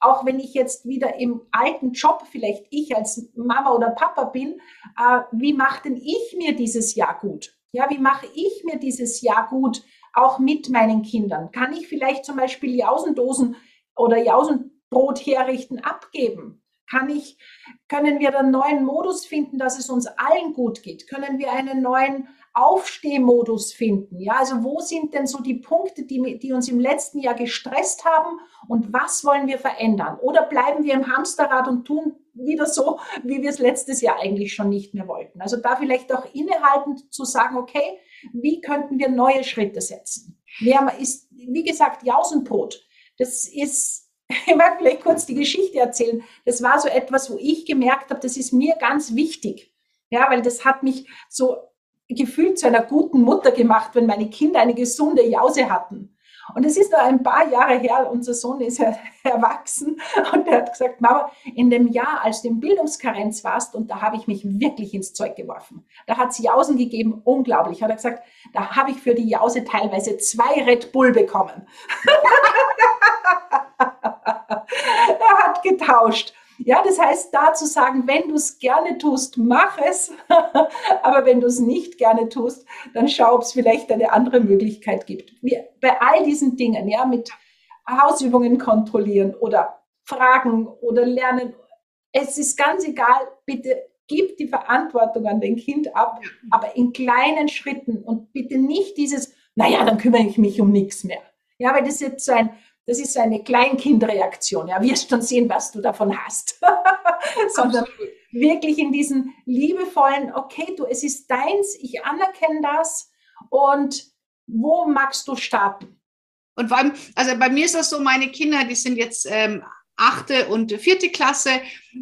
auch 0.00 0.24
wenn 0.24 0.38
ich 0.38 0.54
jetzt 0.54 0.86
wieder 0.86 1.18
im 1.18 1.42
alten 1.50 1.92
Job, 1.92 2.24
vielleicht 2.30 2.66
ich 2.70 2.94
als 2.94 3.30
Mama 3.34 3.72
oder 3.72 3.90
Papa 3.90 4.24
bin, 4.24 4.60
äh, 4.98 5.20
wie 5.32 5.52
mache 5.52 5.82
denn 5.84 5.96
ich 5.96 6.34
mir 6.36 6.54
dieses 6.54 6.94
Jahr 6.94 7.18
gut? 7.18 7.55
Ja, 7.72 7.90
wie 7.90 7.98
mache 7.98 8.26
ich 8.34 8.64
mir 8.64 8.78
dieses 8.78 9.20
Jahr 9.20 9.48
gut, 9.48 9.82
auch 10.12 10.38
mit 10.38 10.70
meinen 10.70 11.02
Kindern? 11.02 11.50
Kann 11.50 11.72
ich 11.72 11.88
vielleicht 11.88 12.24
zum 12.24 12.36
Beispiel 12.36 12.74
Jausendosen 12.74 13.56
oder 13.94 14.16
Jausenbrot 14.16 15.24
herrichten, 15.26 15.80
abgeben? 15.80 16.62
Kann 16.88 17.10
ich, 17.10 17.36
können 17.88 18.20
wir 18.20 18.38
einen 18.38 18.52
neuen 18.52 18.84
Modus 18.84 19.26
finden, 19.26 19.58
dass 19.58 19.78
es 19.78 19.90
uns 19.90 20.06
allen 20.06 20.52
gut 20.54 20.82
geht? 20.82 21.08
Können 21.08 21.38
wir 21.38 21.52
einen 21.52 21.82
neuen 21.82 22.28
Aufstehmodus 22.56 23.74
finden? 23.74 24.18
Ja, 24.18 24.38
also 24.38 24.64
wo 24.64 24.80
sind 24.80 25.12
denn 25.12 25.26
so 25.26 25.42
die 25.42 25.54
Punkte, 25.54 26.04
die, 26.04 26.38
die 26.38 26.52
uns 26.52 26.68
im 26.68 26.80
letzten 26.80 27.18
Jahr 27.18 27.34
gestresst 27.34 28.04
haben 28.06 28.38
und 28.66 28.92
was 28.92 29.24
wollen 29.24 29.46
wir 29.46 29.58
verändern? 29.58 30.18
Oder 30.20 30.42
bleiben 30.42 30.82
wir 30.82 30.94
im 30.94 31.06
Hamsterrad 31.06 31.68
und 31.68 31.84
tun 31.84 32.16
wieder 32.32 32.66
so, 32.66 32.98
wie 33.22 33.42
wir 33.42 33.50
es 33.50 33.58
letztes 33.58 34.00
Jahr 34.00 34.18
eigentlich 34.20 34.54
schon 34.54 34.70
nicht 34.70 34.94
mehr 34.94 35.06
wollten? 35.06 35.42
Also 35.42 35.58
da 35.58 35.76
vielleicht 35.76 36.12
auch 36.14 36.26
innehaltend 36.34 37.12
zu 37.12 37.24
sagen, 37.24 37.58
okay, 37.58 37.98
wie 38.32 38.62
könnten 38.62 38.98
wir 38.98 39.10
neue 39.10 39.44
Schritte 39.44 39.82
setzen? 39.82 40.42
Wer 40.60 40.98
ist, 40.98 41.28
wie 41.30 41.64
gesagt, 41.64 42.06
Jausenbrot. 42.06 42.82
Das 43.18 43.46
ist 43.46 44.06
ich 44.46 44.56
mag 44.56 44.78
vielleicht 44.78 45.02
kurz 45.02 45.26
die 45.26 45.34
Geschichte 45.34 45.78
erzählen. 45.78 46.22
Das 46.44 46.62
war 46.62 46.80
so 46.80 46.88
etwas, 46.88 47.30
wo 47.30 47.36
ich 47.38 47.66
gemerkt 47.66 48.10
habe, 48.10 48.20
das 48.20 48.36
ist 48.36 48.52
mir 48.52 48.74
ganz 48.76 49.14
wichtig. 49.14 49.72
Ja, 50.10 50.30
weil 50.30 50.42
das 50.42 50.64
hat 50.64 50.82
mich 50.82 51.08
so 51.28 51.56
gefühlt 52.08 52.58
zu 52.58 52.66
einer 52.66 52.82
guten 52.82 53.22
Mutter 53.22 53.50
gemacht, 53.50 53.90
wenn 53.94 54.06
meine 54.06 54.30
Kinder 54.30 54.60
eine 54.60 54.74
gesunde 54.74 55.26
Jause 55.26 55.70
hatten. 55.70 56.16
Und 56.54 56.64
es 56.64 56.76
ist 56.76 56.92
noch 56.92 57.00
ein 57.00 57.22
paar 57.22 57.48
Jahre 57.48 57.78
her, 57.78 58.08
unser 58.10 58.32
Sohn 58.32 58.60
ist 58.60 58.78
ja 58.78 58.96
erwachsen 59.24 60.00
und 60.32 60.46
er 60.46 60.58
hat 60.58 60.72
gesagt, 60.72 61.00
Mama, 61.00 61.30
in 61.54 61.70
dem 61.70 61.88
Jahr, 61.88 62.20
als 62.22 62.42
du 62.42 62.48
im 62.48 62.60
Bildungskarenz 62.60 63.42
warst, 63.42 63.74
und 63.74 63.90
da 63.90 64.00
habe 64.00 64.16
ich 64.16 64.28
mich 64.28 64.44
wirklich 64.44 64.94
ins 64.94 65.12
Zeug 65.12 65.34
geworfen. 65.34 65.84
Da 66.06 66.16
hat 66.16 66.30
es 66.30 66.38
Jausen 66.38 66.76
gegeben, 66.76 67.20
unglaublich. 67.24 67.82
Hat 67.82 67.90
er 67.90 67.96
gesagt, 67.96 68.22
da 68.52 68.76
habe 68.76 68.92
ich 68.92 68.98
für 68.98 69.14
die 69.14 69.28
Jause 69.28 69.64
teilweise 69.64 70.18
zwei 70.18 70.62
Red 70.64 70.92
Bull 70.92 71.12
bekommen. 71.12 71.66
er 73.78 75.38
hat 75.42 75.62
getauscht. 75.62 76.32
Ja, 76.58 76.82
das 76.82 76.98
heißt, 76.98 77.34
da 77.34 77.52
zu 77.52 77.66
sagen, 77.66 78.06
wenn 78.06 78.28
du 78.28 78.34
es 78.34 78.58
gerne 78.58 78.98
tust, 78.98 79.36
mach 79.36 79.78
es. 79.78 80.12
Aber 81.02 81.26
wenn 81.26 81.40
du 81.40 81.46
es 81.46 81.60
nicht 81.60 81.98
gerne 81.98 82.28
tust, 82.28 82.66
dann 82.94 83.08
schau, 83.08 83.34
ob 83.34 83.42
es 83.42 83.52
vielleicht 83.52 83.90
eine 83.92 84.12
andere 84.12 84.40
Möglichkeit 84.40 85.06
gibt. 85.06 85.32
Wie 85.42 85.58
bei 85.80 86.00
all 86.00 86.24
diesen 86.24 86.56
Dingen, 86.56 86.88
ja, 86.88 87.04
mit 87.04 87.30
Hausübungen 87.88 88.58
kontrollieren 88.58 89.34
oder 89.34 89.82
Fragen 90.04 90.66
oder 90.66 91.04
lernen. 91.04 91.54
Es 92.12 92.38
ist 92.38 92.56
ganz 92.56 92.86
egal, 92.86 93.28
bitte 93.44 93.86
gib 94.08 94.36
die 94.36 94.48
Verantwortung 94.48 95.26
an 95.26 95.40
dein 95.40 95.56
Kind 95.56 95.94
ab, 95.96 96.20
aber 96.50 96.76
in 96.76 96.92
kleinen 96.92 97.48
Schritten 97.48 98.02
und 98.02 98.32
bitte 98.32 98.58
nicht 98.58 98.96
dieses, 98.96 99.34
naja, 99.54 99.84
dann 99.84 99.98
kümmere 99.98 100.22
ich 100.22 100.38
mich 100.38 100.60
um 100.60 100.70
nichts 100.70 101.04
mehr. 101.04 101.20
Ja, 101.58 101.74
weil 101.74 101.84
das 101.84 102.00
jetzt 102.00 102.24
so 102.24 102.32
ein, 102.32 102.50
das 102.86 103.00
ist 103.00 103.16
eine 103.16 103.42
Kleinkindreaktion. 103.42 104.68
Ja, 104.68 104.80
wirst 104.80 105.10
schon 105.10 105.22
sehen, 105.22 105.48
was 105.48 105.72
du 105.72 105.80
davon 105.80 106.16
hast. 106.16 106.60
Sondern 107.54 107.84
wirklich 108.30 108.78
in 108.78 108.92
diesen 108.92 109.34
liebevollen, 109.44 110.32
okay, 110.34 110.74
du, 110.76 110.86
es 110.86 111.02
ist 111.02 111.28
deins, 111.30 111.76
ich 111.80 112.04
anerkenne 112.04 112.60
das 112.62 113.10
und 113.50 114.04
wo 114.46 114.86
magst 114.86 115.26
du 115.26 115.36
starten? 115.36 116.00
Und 116.54 116.68
vor 116.68 116.78
allem, 116.78 116.92
also 117.14 117.36
bei 117.38 117.50
mir 117.50 117.64
ist 117.64 117.74
das 117.74 117.90
so, 117.90 118.00
meine 118.00 118.30
Kinder, 118.30 118.64
die 118.64 118.76
sind 118.76 118.96
jetzt 118.96 119.26
ähm, 119.28 119.62
achte 119.96 120.48
und 120.48 120.72
vierte 120.72 121.10
Klasse 121.10 121.60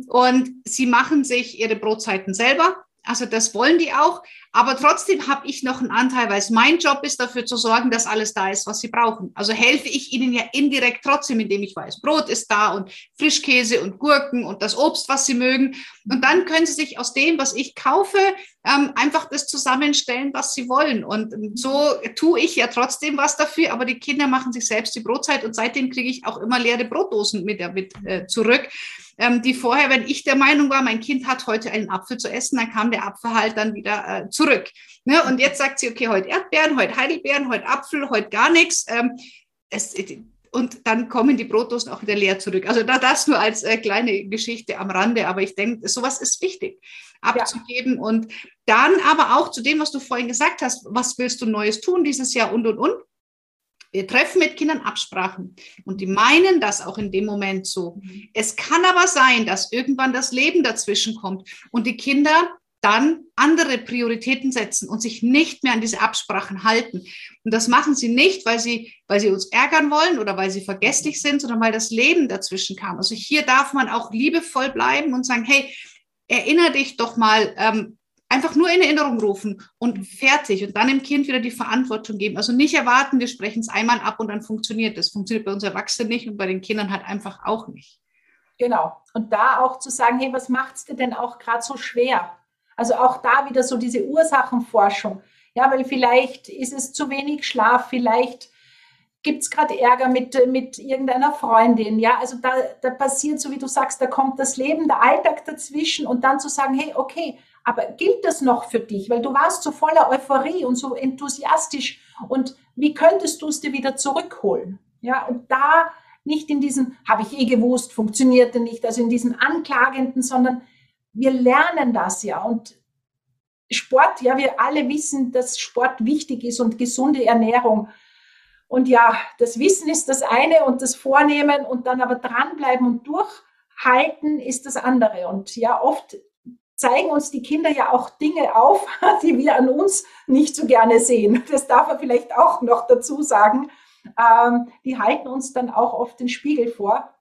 und 0.08 0.50
sie 0.64 0.86
machen 0.86 1.24
sich 1.24 1.58
ihre 1.58 1.76
Brotzeiten 1.76 2.34
selber. 2.34 2.84
Also 3.04 3.26
das 3.26 3.54
wollen 3.54 3.78
die 3.78 3.92
auch. 3.92 4.22
Aber 4.52 4.76
trotzdem 4.76 5.26
habe 5.26 5.46
ich 5.48 5.62
noch 5.62 5.80
einen 5.80 5.90
Anteil, 5.90 6.30
weil 6.30 6.38
es 6.38 6.48
mein 6.48 6.78
Job 6.78 7.00
ist, 7.02 7.20
dafür 7.20 7.44
zu 7.44 7.56
sorgen, 7.56 7.90
dass 7.90 8.06
alles 8.06 8.34
da 8.34 8.50
ist, 8.50 8.66
was 8.66 8.80
sie 8.80 8.88
brauchen. 8.88 9.32
Also 9.34 9.52
helfe 9.52 9.88
ich 9.88 10.12
ihnen 10.12 10.32
ja 10.32 10.44
indirekt 10.52 11.04
trotzdem, 11.04 11.40
indem 11.40 11.64
ich 11.64 11.74
weiß, 11.74 12.00
Brot 12.00 12.28
ist 12.28 12.50
da 12.50 12.72
und 12.72 12.90
Frischkäse 13.18 13.82
und 13.82 13.98
Gurken 13.98 14.44
und 14.44 14.62
das 14.62 14.78
Obst, 14.78 15.08
was 15.08 15.26
sie 15.26 15.34
mögen. 15.34 15.74
Und 16.08 16.24
dann 16.24 16.44
können 16.44 16.66
sie 16.66 16.72
sich 16.72 16.98
aus 16.98 17.12
dem, 17.12 17.36
was 17.36 17.52
ich 17.54 17.74
kaufe, 17.74 18.18
ähm, 18.64 18.92
einfach 18.94 19.28
das 19.28 19.48
zusammenstellen, 19.48 20.30
was 20.32 20.54
sie 20.54 20.68
wollen. 20.68 21.04
Und 21.04 21.34
so 21.58 21.94
tue 22.14 22.40
ich 22.40 22.56
ja 22.56 22.68
trotzdem 22.68 23.16
was 23.16 23.36
dafür, 23.36 23.72
aber 23.72 23.84
die 23.84 23.98
Kinder 23.98 24.28
machen 24.28 24.52
sich 24.52 24.66
selbst 24.66 24.94
die 24.94 25.00
Brotzeit 25.00 25.44
und 25.44 25.54
seitdem 25.54 25.90
kriege 25.90 26.08
ich 26.08 26.24
auch 26.24 26.38
immer 26.38 26.60
leere 26.60 26.84
Brotdosen 26.84 27.44
mit, 27.44 27.60
mit 27.74 27.92
äh, 28.04 28.26
zurück 28.26 28.68
ähm, 29.18 29.42
die 29.42 29.54
vorher, 29.54 29.90
wenn 29.90 30.06
ich 30.06 30.24
der 30.24 30.36
Meinung 30.36 30.70
war, 30.70 30.82
mein 30.82 31.00
Kind 31.00 31.26
hat 31.26 31.46
heute 31.46 31.70
einen 31.70 31.90
Apfel 31.90 32.16
zu 32.16 32.30
essen, 32.30 32.58
dann 32.58 32.72
kam 32.72 32.90
der 32.90 33.06
Apfel 33.06 33.34
halt 33.34 33.56
dann 33.56 33.74
wieder 33.74 34.04
äh, 34.06 34.30
zurück. 34.30 34.70
Ne? 35.04 35.22
Und 35.24 35.38
jetzt 35.38 35.58
sagt 35.58 35.78
sie, 35.78 35.90
okay, 35.90 36.08
heute 36.08 36.28
Erdbeeren, 36.28 36.78
heute 36.78 36.96
Heidelbeeren, 36.96 37.48
heute 37.48 37.66
Apfel, 37.66 38.08
heute 38.10 38.28
gar 38.28 38.50
nichts. 38.50 38.86
Ähm, 38.88 39.12
es, 39.70 39.94
und 40.50 40.86
dann 40.86 41.08
kommen 41.08 41.36
die 41.36 41.44
Brotdosen 41.44 41.90
auch 41.92 42.02
wieder 42.02 42.14
leer 42.14 42.38
zurück. 42.38 42.68
Also 42.68 42.84
da 42.84 42.98
das 42.98 43.26
nur 43.26 43.38
als 43.38 43.64
äh, 43.64 43.76
kleine 43.76 44.26
Geschichte 44.26 44.78
am 44.78 44.90
Rande, 44.90 45.26
aber 45.26 45.42
ich 45.42 45.54
denke, 45.54 45.88
sowas 45.88 46.20
ist 46.20 46.40
wichtig 46.42 46.78
abzugeben 47.20 47.96
ja. 47.96 48.02
und 48.02 48.32
dann 48.66 48.92
aber 49.04 49.36
auch 49.36 49.50
zu 49.50 49.62
dem, 49.62 49.80
was 49.80 49.90
du 49.90 49.98
vorhin 49.98 50.28
gesagt 50.28 50.62
hast, 50.62 50.86
was 50.88 51.18
willst 51.18 51.40
du 51.40 51.46
Neues 51.46 51.80
tun 51.80 52.04
dieses 52.04 52.34
Jahr 52.34 52.52
und 52.52 52.66
und 52.66 52.78
und. 52.78 52.94
Wir 53.94 54.08
treffen 54.08 54.40
mit 54.40 54.56
Kindern 54.56 54.80
Absprachen 54.80 55.54
und 55.84 56.00
die 56.00 56.08
meinen 56.08 56.60
das 56.60 56.84
auch 56.84 56.98
in 56.98 57.12
dem 57.12 57.26
Moment 57.26 57.64
so. 57.64 58.00
Es 58.32 58.56
kann 58.56 58.84
aber 58.84 59.06
sein, 59.06 59.46
dass 59.46 59.70
irgendwann 59.70 60.12
das 60.12 60.32
Leben 60.32 60.64
dazwischen 60.64 61.14
kommt 61.14 61.48
und 61.70 61.86
die 61.86 61.96
Kinder 61.96 62.58
dann 62.80 63.20
andere 63.36 63.78
Prioritäten 63.78 64.50
setzen 64.50 64.88
und 64.88 65.00
sich 65.00 65.22
nicht 65.22 65.62
mehr 65.62 65.72
an 65.72 65.80
diese 65.80 66.00
Absprachen 66.00 66.64
halten. 66.64 67.06
Und 67.44 67.54
das 67.54 67.68
machen 67.68 67.94
sie 67.94 68.08
nicht, 68.08 68.44
weil 68.44 68.58
sie, 68.58 68.92
weil 69.06 69.20
sie 69.20 69.30
uns 69.30 69.46
ärgern 69.46 69.92
wollen 69.92 70.18
oder 70.18 70.36
weil 70.36 70.50
sie 70.50 70.64
vergesslich 70.64 71.22
sind, 71.22 71.40
sondern 71.40 71.60
weil 71.60 71.72
das 71.72 71.90
Leben 71.90 72.28
dazwischen 72.28 72.74
kam. 72.74 72.96
Also 72.96 73.14
hier 73.14 73.42
darf 73.42 73.74
man 73.74 73.88
auch 73.88 74.10
liebevoll 74.10 74.70
bleiben 74.70 75.14
und 75.14 75.24
sagen, 75.24 75.44
hey, 75.44 75.72
erinnere 76.26 76.72
dich 76.72 76.96
doch 76.96 77.16
mal, 77.16 77.54
ähm, 77.56 77.96
einfach 78.34 78.54
nur 78.56 78.70
in 78.70 78.82
Erinnerung 78.82 79.20
rufen 79.20 79.62
und 79.78 80.04
fertig 80.06 80.66
und 80.66 80.76
dann 80.76 80.88
dem 80.88 81.02
Kind 81.02 81.26
wieder 81.26 81.40
die 81.40 81.50
Verantwortung 81.50 82.18
geben. 82.18 82.36
Also 82.36 82.52
nicht 82.52 82.74
erwarten, 82.74 83.20
wir 83.20 83.28
sprechen 83.28 83.60
es 83.60 83.68
einmal 83.68 84.00
ab 84.00 84.18
und 84.18 84.28
dann 84.28 84.42
funktioniert 84.42 84.98
das. 84.98 85.10
Funktioniert 85.10 85.46
bei 85.46 85.52
uns 85.52 85.62
Erwachsenen 85.62 86.08
nicht 86.08 86.28
und 86.28 86.36
bei 86.36 86.46
den 86.46 86.60
Kindern 86.60 86.90
halt 86.90 87.04
einfach 87.04 87.44
auch 87.44 87.68
nicht. 87.68 88.00
Genau. 88.58 88.96
Und 89.14 89.32
da 89.32 89.60
auch 89.60 89.78
zu 89.78 89.90
sagen, 89.90 90.18
hey, 90.18 90.32
was 90.32 90.48
macht 90.48 90.76
es 90.76 90.84
dir 90.84 90.94
denn 90.94 91.14
auch 91.14 91.38
gerade 91.38 91.62
so 91.62 91.76
schwer? 91.76 92.36
Also 92.76 92.94
auch 92.94 93.22
da 93.22 93.48
wieder 93.48 93.62
so 93.62 93.76
diese 93.76 94.04
Ursachenforschung. 94.04 95.22
Ja, 95.54 95.70
weil 95.70 95.84
vielleicht 95.84 96.48
ist 96.48 96.72
es 96.72 96.92
zu 96.92 97.10
wenig 97.10 97.46
Schlaf, 97.46 97.88
vielleicht 97.88 98.50
gibt 99.22 99.42
es 99.42 99.50
gerade 99.50 99.78
Ärger 99.80 100.08
mit, 100.08 100.38
mit 100.48 100.78
irgendeiner 100.78 101.32
Freundin. 101.32 101.98
Ja, 101.98 102.18
also 102.18 102.36
da, 102.42 102.52
da 102.82 102.90
passiert, 102.90 103.40
so 103.40 103.50
wie 103.50 103.58
du 103.58 103.66
sagst, 103.66 104.00
da 104.00 104.06
kommt 104.06 104.38
das 104.38 104.56
Leben, 104.56 104.86
der 104.86 105.02
Alltag 105.02 105.44
dazwischen 105.46 106.06
und 106.06 106.22
dann 106.22 106.38
zu 106.38 106.48
sagen, 106.48 106.74
hey, 106.74 106.92
okay, 106.94 107.38
aber 107.64 107.86
gilt 107.92 108.24
das 108.24 108.42
noch 108.42 108.70
für 108.70 108.80
dich? 108.80 109.08
Weil 109.08 109.22
du 109.22 109.32
warst 109.32 109.62
so 109.62 109.72
voller 109.72 110.10
Euphorie 110.10 110.64
und 110.64 110.76
so 110.76 110.94
enthusiastisch. 110.94 112.00
Und 112.28 112.56
wie 112.76 112.94
könntest 112.94 113.40
du 113.42 113.48
es 113.48 113.60
dir 113.60 113.72
wieder 113.72 113.96
zurückholen? 113.96 114.78
Ja, 115.00 115.26
und 115.26 115.50
da 115.50 115.90
nicht 116.24 116.50
in 116.50 116.60
diesem, 116.60 116.96
habe 117.08 117.22
ich 117.22 117.38
eh 117.38 117.46
gewusst, 117.46 117.92
funktionierte 117.92 118.60
nicht, 118.60 118.84
also 118.84 119.02
in 119.02 119.10
diesem 119.10 119.34
Anklagenden, 119.38 120.22
sondern 120.22 120.62
wir 121.12 121.30
lernen 121.30 121.92
das 121.92 122.22
ja. 122.22 122.42
Und 122.42 122.76
Sport, 123.70 124.20
ja, 124.20 124.36
wir 124.36 124.60
alle 124.60 124.88
wissen, 124.88 125.32
dass 125.32 125.58
Sport 125.58 126.04
wichtig 126.04 126.44
ist 126.44 126.60
und 126.60 126.78
gesunde 126.78 127.24
Ernährung. 127.24 127.88
Und 128.68 128.88
ja, 128.88 129.16
das 129.38 129.58
Wissen 129.58 129.88
ist 129.88 130.08
das 130.08 130.22
eine 130.22 130.64
und 130.64 130.82
das 130.82 130.94
Vornehmen 130.94 131.64
und 131.64 131.86
dann 131.86 132.00
aber 132.00 132.16
dranbleiben 132.16 132.86
und 132.86 133.06
durchhalten 133.06 134.40
ist 134.40 134.66
das 134.66 134.76
andere. 134.76 135.28
Und 135.28 135.54
ja, 135.56 135.80
oft 135.80 136.16
zeigen 136.76 137.10
uns 137.10 137.30
die 137.30 137.42
Kinder 137.42 137.70
ja 137.70 137.92
auch 137.92 138.10
Dinge 138.10 138.54
auf, 138.56 138.86
die 139.22 139.38
wir 139.38 139.56
an 139.56 139.68
uns 139.68 140.04
nicht 140.26 140.56
so 140.56 140.66
gerne 140.66 141.00
sehen. 141.00 141.44
Das 141.50 141.66
darf 141.66 141.88
man 141.88 141.98
vielleicht 141.98 142.36
auch 142.36 142.62
noch 142.62 142.86
dazu 142.86 143.22
sagen. 143.22 143.70
Ähm, 144.18 144.72
die 144.84 144.98
halten 144.98 145.28
uns 145.28 145.52
dann 145.52 145.70
auch 145.70 145.94
oft 145.94 146.20
den 146.20 146.28
Spiegel 146.28 146.68
vor. 146.68 147.14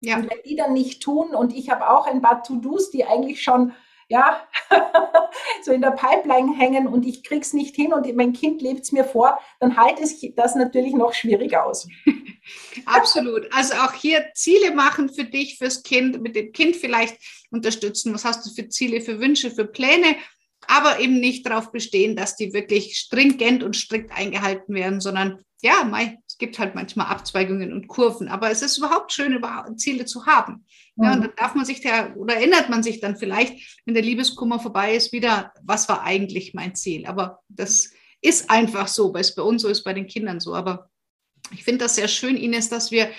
Ja. 0.00 0.16
Und 0.16 0.30
wenn 0.30 0.42
die 0.44 0.56
dann 0.56 0.72
nicht 0.72 1.02
tun, 1.02 1.34
und 1.34 1.54
ich 1.54 1.70
habe 1.70 1.90
auch 1.90 2.06
ein 2.06 2.22
paar 2.22 2.42
To-Dos, 2.42 2.90
die 2.90 3.04
eigentlich 3.04 3.42
schon 3.42 3.72
ja, 4.08 4.40
so 5.62 5.72
in 5.72 5.80
der 5.80 5.92
Pipeline 5.92 6.54
hängen 6.54 6.86
und 6.86 7.06
ich 7.06 7.24
krieg's 7.24 7.52
nicht 7.52 7.74
hin 7.74 7.92
und 7.92 8.14
mein 8.16 8.32
Kind 8.32 8.60
lebt 8.60 8.82
es 8.82 8.92
mir 8.92 9.04
vor, 9.04 9.38
dann 9.60 9.76
halte 9.76 10.02
ich 10.02 10.34
das 10.36 10.54
natürlich 10.54 10.94
noch 10.94 11.14
schwieriger 11.14 11.66
aus. 11.66 11.88
Absolut. 12.86 13.52
Also 13.52 13.74
auch 13.74 13.92
hier 13.92 14.26
Ziele 14.34 14.74
machen 14.74 15.12
für 15.12 15.24
dich, 15.24 15.58
fürs 15.58 15.82
Kind, 15.82 16.20
mit 16.22 16.36
dem 16.36 16.52
Kind 16.52 16.76
vielleicht 16.76 17.16
unterstützen. 17.50 18.14
Was 18.14 18.24
hast 18.24 18.44
du 18.44 18.50
für 18.50 18.68
Ziele, 18.68 19.00
für 19.00 19.20
Wünsche, 19.20 19.50
für 19.50 19.66
Pläne? 19.66 20.16
Aber 20.66 20.98
eben 21.00 21.20
nicht 21.20 21.46
darauf 21.46 21.72
bestehen, 21.72 22.16
dass 22.16 22.36
die 22.36 22.52
wirklich 22.52 22.96
stringent 22.96 23.62
und 23.62 23.76
strikt 23.76 24.12
eingehalten 24.12 24.74
werden, 24.74 25.00
sondern 25.00 25.44
ja, 25.62 25.90
es 26.26 26.36
gibt 26.36 26.58
halt 26.58 26.74
manchmal 26.74 27.06
Abzweigungen 27.06 27.72
und 27.72 27.88
Kurven, 27.88 28.28
aber 28.28 28.50
es 28.50 28.60
ist 28.60 28.76
überhaupt 28.76 29.12
schön, 29.12 29.42
Ziele 29.76 30.04
zu 30.04 30.26
haben. 30.26 30.66
Ja, 30.96 31.12
und 31.12 31.18
mhm. 31.18 31.22
dann 31.22 31.32
darf 31.36 31.54
man 31.54 31.64
sich 31.64 31.80
der, 31.80 32.16
oder 32.16 32.34
erinnert 32.34 32.68
man 32.68 32.82
sich 32.82 33.00
dann 33.00 33.16
vielleicht, 33.16 33.80
wenn 33.86 33.94
der 33.94 34.02
Liebeskummer 34.02 34.60
vorbei 34.60 34.94
ist, 34.94 35.12
wieder, 35.12 35.52
was 35.62 35.88
war 35.88 36.02
eigentlich 36.02 36.52
mein 36.52 36.74
Ziel? 36.74 37.06
Aber 37.06 37.40
das 37.48 37.90
ist 38.20 38.50
einfach 38.50 38.88
so, 38.88 39.14
weil 39.14 39.22
es 39.22 39.34
bei 39.34 39.42
uns 39.42 39.62
so 39.62 39.68
ist, 39.68 39.84
bei 39.84 39.94
den 39.94 40.06
Kindern 40.06 40.38
so. 40.38 40.54
Aber 40.54 40.90
ich 41.52 41.64
finde 41.64 41.84
das 41.84 41.96
sehr 41.96 42.08
schön, 42.08 42.36
Ines, 42.36 42.68
dass 42.68 42.90
wir, 42.90 43.10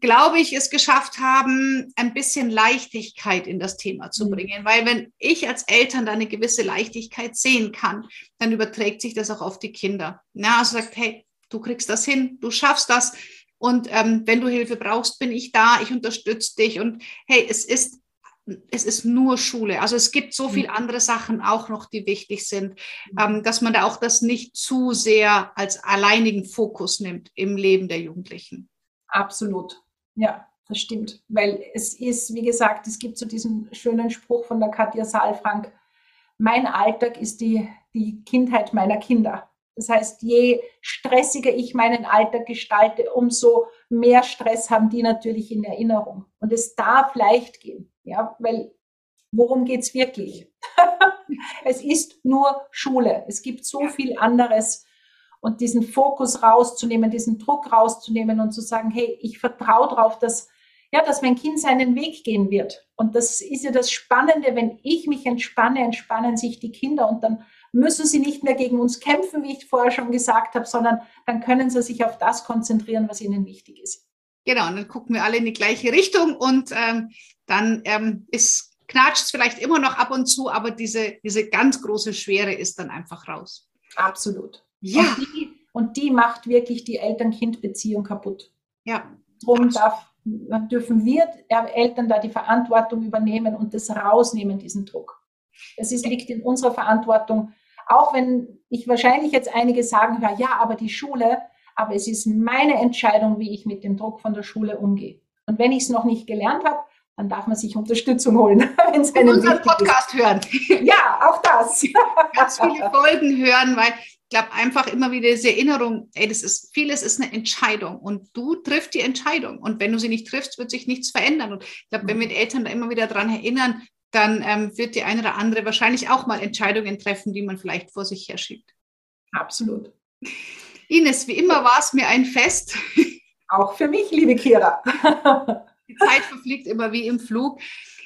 glaube 0.00 0.40
ich, 0.40 0.52
es 0.52 0.70
geschafft 0.70 1.18
haben, 1.18 1.92
ein 1.96 2.14
bisschen 2.14 2.50
Leichtigkeit 2.50 3.46
in 3.46 3.58
das 3.58 3.76
Thema 3.76 4.10
zu 4.10 4.26
mhm. 4.26 4.30
bringen. 4.30 4.64
Weil 4.64 4.84
wenn 4.86 5.12
ich 5.18 5.48
als 5.48 5.64
Eltern 5.64 6.06
da 6.06 6.12
eine 6.12 6.26
gewisse 6.26 6.62
Leichtigkeit 6.62 7.36
sehen 7.36 7.72
kann, 7.72 8.06
dann 8.38 8.52
überträgt 8.52 9.00
sich 9.00 9.14
das 9.14 9.30
auch 9.30 9.42
auf 9.42 9.58
die 9.58 9.72
Kinder. 9.72 10.20
Ja, 10.34 10.58
also 10.58 10.76
sagt, 10.76 10.96
hey, 10.96 11.24
du 11.48 11.60
kriegst 11.60 11.88
das 11.88 12.04
hin, 12.04 12.38
du 12.40 12.50
schaffst 12.50 12.90
das. 12.90 13.12
Und 13.58 13.86
ähm, 13.90 14.22
wenn 14.26 14.40
du 14.40 14.48
Hilfe 14.48 14.74
brauchst, 14.74 15.20
bin 15.20 15.30
ich 15.30 15.52
da, 15.52 15.80
ich 15.80 15.92
unterstütze 15.92 16.56
dich. 16.56 16.80
Und 16.80 17.02
hey, 17.28 17.46
es 17.48 17.64
ist, 17.64 18.00
es 18.70 18.84
ist 18.84 19.04
nur 19.04 19.38
Schule. 19.38 19.80
Also 19.80 19.96
es 19.96 20.10
gibt 20.10 20.34
so 20.34 20.48
viele 20.48 20.68
mhm. 20.68 20.74
andere 20.74 21.00
Sachen 21.00 21.40
auch 21.40 21.68
noch, 21.68 21.86
die 21.86 22.06
wichtig 22.06 22.46
sind, 22.48 22.74
mhm. 23.10 23.18
ähm, 23.18 23.42
dass 23.42 23.60
man 23.60 23.72
da 23.72 23.84
auch 23.84 23.96
das 23.96 24.22
nicht 24.22 24.56
zu 24.56 24.92
sehr 24.92 25.56
als 25.56 25.82
alleinigen 25.84 26.44
Fokus 26.44 27.00
nimmt 27.00 27.30
im 27.34 27.56
Leben 27.56 27.88
der 27.88 28.00
Jugendlichen. 28.00 28.68
Absolut. 29.08 29.80
Ja, 30.14 30.48
das 30.68 30.78
stimmt. 30.78 31.22
Weil 31.28 31.62
es 31.74 31.94
ist, 31.94 32.34
wie 32.34 32.42
gesagt, 32.42 32.86
es 32.86 32.98
gibt 32.98 33.18
so 33.18 33.26
diesen 33.26 33.68
schönen 33.72 34.10
Spruch 34.10 34.44
von 34.46 34.58
der 34.58 34.70
Katja 34.70 35.04
Saalfrank, 35.04 35.72
mein 36.38 36.66
Alltag 36.66 37.20
ist 37.20 37.40
die, 37.40 37.68
die 37.94 38.24
Kindheit 38.24 38.72
meiner 38.72 38.96
Kinder. 38.96 39.48
Das 39.76 39.88
heißt, 39.88 40.22
je 40.22 40.60
stressiger 40.80 41.54
ich 41.54 41.74
meinen 41.74 42.04
Alltag 42.04 42.46
gestalte, 42.46 43.12
umso 43.12 43.66
mehr 43.88 44.22
Stress 44.22 44.68
haben 44.68 44.90
die 44.90 45.02
natürlich 45.02 45.52
in 45.52 45.64
Erinnerung. 45.64 46.26
Und 46.40 46.52
es 46.52 46.74
darf 46.74 47.14
leicht 47.14 47.60
gehen, 47.60 47.91
ja, 48.04 48.36
weil 48.38 48.72
worum 49.32 49.64
geht's 49.64 49.94
wirklich? 49.94 50.52
es 51.64 51.82
ist 51.82 52.24
nur 52.24 52.66
Schule. 52.70 53.24
Es 53.26 53.42
gibt 53.42 53.64
so 53.64 53.88
viel 53.88 54.18
anderes. 54.18 54.84
Und 55.40 55.60
diesen 55.60 55.82
Fokus 55.82 56.42
rauszunehmen, 56.42 57.10
diesen 57.10 57.38
Druck 57.38 57.72
rauszunehmen 57.72 58.38
und 58.38 58.52
zu 58.52 58.60
sagen, 58.60 58.92
hey, 58.92 59.18
ich 59.20 59.40
vertraue 59.40 59.88
darauf, 59.88 60.20
dass, 60.20 60.48
ja, 60.92 61.04
dass 61.04 61.20
mein 61.20 61.34
Kind 61.34 61.58
seinen 61.58 61.96
Weg 61.96 62.22
gehen 62.22 62.50
wird. 62.50 62.86
Und 62.94 63.16
das 63.16 63.40
ist 63.40 63.64
ja 63.64 63.72
das 63.72 63.90
Spannende, 63.90 64.54
wenn 64.54 64.78
ich 64.84 65.08
mich 65.08 65.26
entspanne, 65.26 65.80
entspannen 65.80 66.36
sich 66.36 66.60
die 66.60 66.70
Kinder 66.70 67.08
und 67.08 67.24
dann 67.24 67.44
müssen 67.72 68.06
sie 68.06 68.20
nicht 68.20 68.44
mehr 68.44 68.54
gegen 68.54 68.78
uns 68.78 69.00
kämpfen, 69.00 69.42
wie 69.42 69.54
ich 69.54 69.66
vorher 69.66 69.90
schon 69.90 70.12
gesagt 70.12 70.54
habe, 70.54 70.66
sondern 70.66 71.00
dann 71.26 71.40
können 71.40 71.70
sie 71.70 71.82
sich 71.82 72.04
auf 72.04 72.18
das 72.18 72.44
konzentrieren, 72.44 73.08
was 73.08 73.20
ihnen 73.20 73.44
wichtig 73.44 73.82
ist. 73.82 74.11
Genau, 74.44 74.68
und 74.68 74.76
dann 74.76 74.88
gucken 74.88 75.14
wir 75.14 75.24
alle 75.24 75.36
in 75.36 75.44
die 75.44 75.52
gleiche 75.52 75.92
Richtung 75.92 76.36
und 76.36 76.70
ähm, 76.72 77.10
dann 77.46 77.82
ähm, 77.84 78.26
ist 78.30 78.72
knatscht 78.88 79.24
es 79.24 79.30
vielleicht 79.30 79.58
immer 79.58 79.78
noch 79.78 79.96
ab 79.96 80.10
und 80.10 80.26
zu, 80.26 80.50
aber 80.50 80.70
diese, 80.70 81.16
diese 81.22 81.48
ganz 81.48 81.80
große 81.80 82.12
Schwere 82.12 82.52
ist 82.52 82.78
dann 82.78 82.90
einfach 82.90 83.26
raus. 83.26 83.70
Absolut. 83.96 84.64
Ja. 84.80 85.00
Und 85.00 85.18
die, 85.18 85.52
und 85.72 85.96
die 85.96 86.10
macht 86.10 86.46
wirklich 86.46 86.84
die 86.84 86.98
Eltern-Kind-Beziehung 86.98 88.04
kaputt. 88.04 88.52
Ja. 88.84 89.10
Darum 89.40 89.70
darf, 89.70 90.06
dürfen 90.24 91.04
wir 91.04 91.26
Eltern 91.48 92.08
da 92.08 92.18
die 92.18 92.28
Verantwortung 92.28 93.02
übernehmen 93.02 93.56
und 93.56 93.72
das 93.72 93.90
rausnehmen, 93.90 94.58
diesen 94.58 94.84
Druck. 94.84 95.20
Es 95.76 95.92
ist, 95.92 96.06
liegt 96.06 96.30
in 96.30 96.42
unserer 96.42 96.72
Verantwortung, 96.72 97.52
auch 97.86 98.12
wenn 98.14 98.60
ich 98.68 98.86
wahrscheinlich 98.88 99.32
jetzt 99.32 99.52
einige 99.54 99.82
sagen, 99.82 100.22
ja, 100.38 100.58
aber 100.60 100.74
die 100.74 100.88
Schule, 100.88 101.38
aber 101.82 101.94
es 101.96 102.06
ist 102.06 102.26
meine 102.26 102.74
Entscheidung, 102.74 103.38
wie 103.40 103.52
ich 103.52 103.66
mit 103.66 103.82
dem 103.82 103.96
Druck 103.96 104.20
von 104.20 104.34
der 104.34 104.44
Schule 104.44 104.78
umgehe. 104.78 105.20
Und 105.46 105.58
wenn 105.58 105.72
ich 105.72 105.82
es 105.82 105.88
noch 105.88 106.04
nicht 106.04 106.28
gelernt 106.28 106.64
habe, 106.64 106.78
dann 107.16 107.28
darf 107.28 107.48
man 107.48 107.56
sich 107.56 107.76
Unterstützung 107.76 108.38
holen. 108.38 108.60
wenn 108.92 109.00
es 109.00 109.14
einen 109.14 109.30
unseren 109.30 109.60
Podcast 109.60 110.14
ist. 110.14 110.22
hören. 110.22 110.40
Ja, 110.84 111.20
auch 111.28 111.42
das. 111.42 111.84
Ganz 112.36 112.60
viele 112.60 112.88
Folgen 112.90 113.36
hören, 113.36 113.76
weil 113.76 113.92
ich 113.98 114.28
glaube 114.30 114.52
einfach 114.52 114.86
immer 114.86 115.10
wieder 115.10 115.28
diese 115.28 115.50
Erinnerung, 115.50 116.08
ey, 116.14 116.28
das 116.28 116.42
ist, 116.42 116.72
vieles 116.72 117.02
ist 117.02 117.20
eine 117.20 117.32
Entscheidung 117.32 117.98
und 117.98 118.30
du 118.32 118.54
triffst 118.54 118.94
die 118.94 119.00
Entscheidung. 119.00 119.58
Und 119.58 119.80
wenn 119.80 119.92
du 119.92 119.98
sie 119.98 120.08
nicht 120.08 120.28
triffst, 120.28 120.58
wird 120.58 120.70
sich 120.70 120.86
nichts 120.86 121.10
verändern. 121.10 121.52
Und 121.52 121.64
ich 121.64 121.88
glaube, 121.90 122.06
wenn 122.06 122.20
wir 122.20 122.28
die 122.28 122.36
Eltern 122.36 122.64
da 122.64 122.70
immer 122.70 122.88
wieder 122.88 123.08
daran 123.08 123.28
erinnern, 123.28 123.82
dann 124.12 124.42
ähm, 124.46 124.76
wird 124.78 124.94
die 124.94 125.02
eine 125.02 125.20
oder 125.20 125.34
andere 125.34 125.64
wahrscheinlich 125.64 126.10
auch 126.10 126.26
mal 126.26 126.40
Entscheidungen 126.40 126.98
treffen, 126.98 127.32
die 127.32 127.42
man 127.42 127.58
vielleicht 127.58 127.90
vor 127.90 128.04
sich 128.04 128.28
herschiebt. 128.28 128.70
Absolut. 129.32 129.92
Ines, 130.92 131.26
wie 131.26 131.38
immer 131.38 131.64
war 131.64 131.78
es 131.78 131.92
mir 131.92 132.06
ein 132.06 132.26
Fest. 132.26 132.76
Auch 133.48 133.76
für 133.76 133.88
mich, 133.88 134.10
liebe 134.10 134.36
Kira. 134.36 134.82
Die 135.88 135.96
Zeit 135.96 136.22
verfliegt 136.22 136.66
immer 136.66 136.92
wie 136.92 137.06
im 137.06 137.18
Flug. 137.18 137.58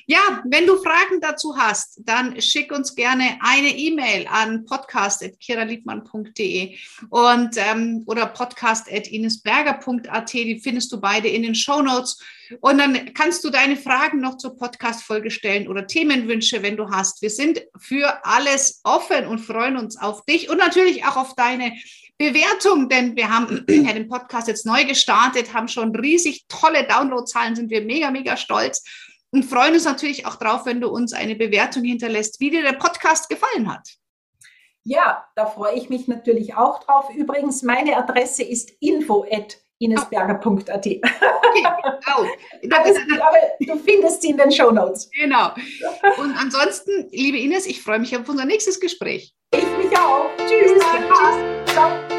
Ja, 0.09 0.40
wenn 0.44 0.68
du 0.68 0.77
Fragen 0.77 1.20
dazu 1.20 1.57
hast, 1.57 2.01
dann 2.05 2.40
schick 2.40 2.70
uns 2.70 2.94
gerne 2.94 3.40
eine 3.40 3.77
E-Mail 3.77 4.29
an 4.29 4.64
podcast.kiraliebmann.de 4.64 6.77
und 7.11 7.57
ähm, 7.57 8.05
oder 8.07 8.27
podcast.inesberger.at. 8.27 10.33
Die 10.33 10.61
findest 10.61 10.92
du 10.92 11.01
beide 11.01 11.27
in 11.27 11.42
den 11.42 11.57
Show 11.57 11.83
Notes. 11.83 12.22
Und 12.61 12.79
dann 12.79 13.14
kannst 13.14 13.42
du 13.42 13.51
deine 13.51 13.77
Fragen 13.77 14.20
noch 14.20 14.37
zur 14.37 14.57
Podcast-Folge 14.57 15.33
stellen 15.33 15.66
oder 15.66 15.88
Themenwünsche, 15.88 16.62
wenn 16.62 16.77
du 16.77 16.90
hast. 16.90 17.20
Wir 17.20 17.31
sind 17.31 17.66
für 17.77 18.25
alles 18.25 18.83
offen 18.85 19.27
und 19.27 19.40
freuen 19.40 19.77
uns 19.77 20.01
auf 20.01 20.25
dich 20.25 20.49
und 20.49 20.59
natürlich 20.59 21.05
auch 21.05 21.16
auf 21.16 21.35
deine 21.35 21.72
Bewertung, 22.18 22.88
denn 22.88 23.16
wir 23.16 23.29
haben 23.29 23.64
ja 23.68 23.92
den 23.92 24.09
Podcast 24.09 24.48
jetzt 24.48 24.66
neu 24.66 24.85
gestartet, 24.85 25.52
haben 25.55 25.68
schon 25.68 25.94
riesig 25.94 26.46
tolle 26.48 26.87
Downloadzahlen, 26.87 27.57
sind 27.57 27.70
wir 27.70 27.83
mega, 27.83 28.11
mega 28.11 28.37
stolz 28.37 28.85
und 29.31 29.44
freuen 29.44 29.74
uns 29.74 29.85
natürlich 29.85 30.26
auch 30.26 30.37
drauf, 30.37 30.66
wenn 30.66 30.81
du 30.81 30.88
uns 30.88 31.12
eine 31.12 31.37
Bewertung 31.37 31.85
hinterlässt, 31.85 32.40
wie 32.40 32.50
dir 32.50 32.62
der 32.62 32.72
Podcast 32.72 33.29
gefallen 33.29 33.72
hat. 33.72 33.88
Ja, 34.85 35.26
da 35.35 35.46
freue 35.46 35.74
ich 35.74 35.90
mich 35.90 36.07
natürlich 36.07 36.55
auch 36.55 36.83
drauf. 36.85 37.11
Übrigens, 37.12 37.62
meine 37.62 37.96
Adresse 37.96 38.44
ist 38.44 38.70
info 38.81 39.26
at 39.31 39.59
inesberger.at. 39.79 40.87
Okay, 41.46 41.62
genau. 42.62 43.22
aber 43.26 43.38
du 43.61 43.79
findest 43.79 44.22
sie 44.22 44.31
in 44.31 44.37
den 44.37 44.52
Show 44.52 44.70
Notes. 44.70 45.11
Genau. 45.11 45.52
Und 46.18 46.37
ansonsten, 46.37 47.09
liebe 47.11 47.38
Ines, 47.38 47.66
ich 47.66 47.83
freue 47.83 47.98
mich 47.98 48.16
auf 48.16 48.29
unser 48.29 48.44
nächstes 48.44 48.79
Gespräch. 48.79 49.35
Ich 49.55 49.64
mich 49.79 49.96
auch. 49.96 50.29
Tschüss. 50.37 50.72
Tschüss. 50.72 51.56
Ciao. 51.77 52.15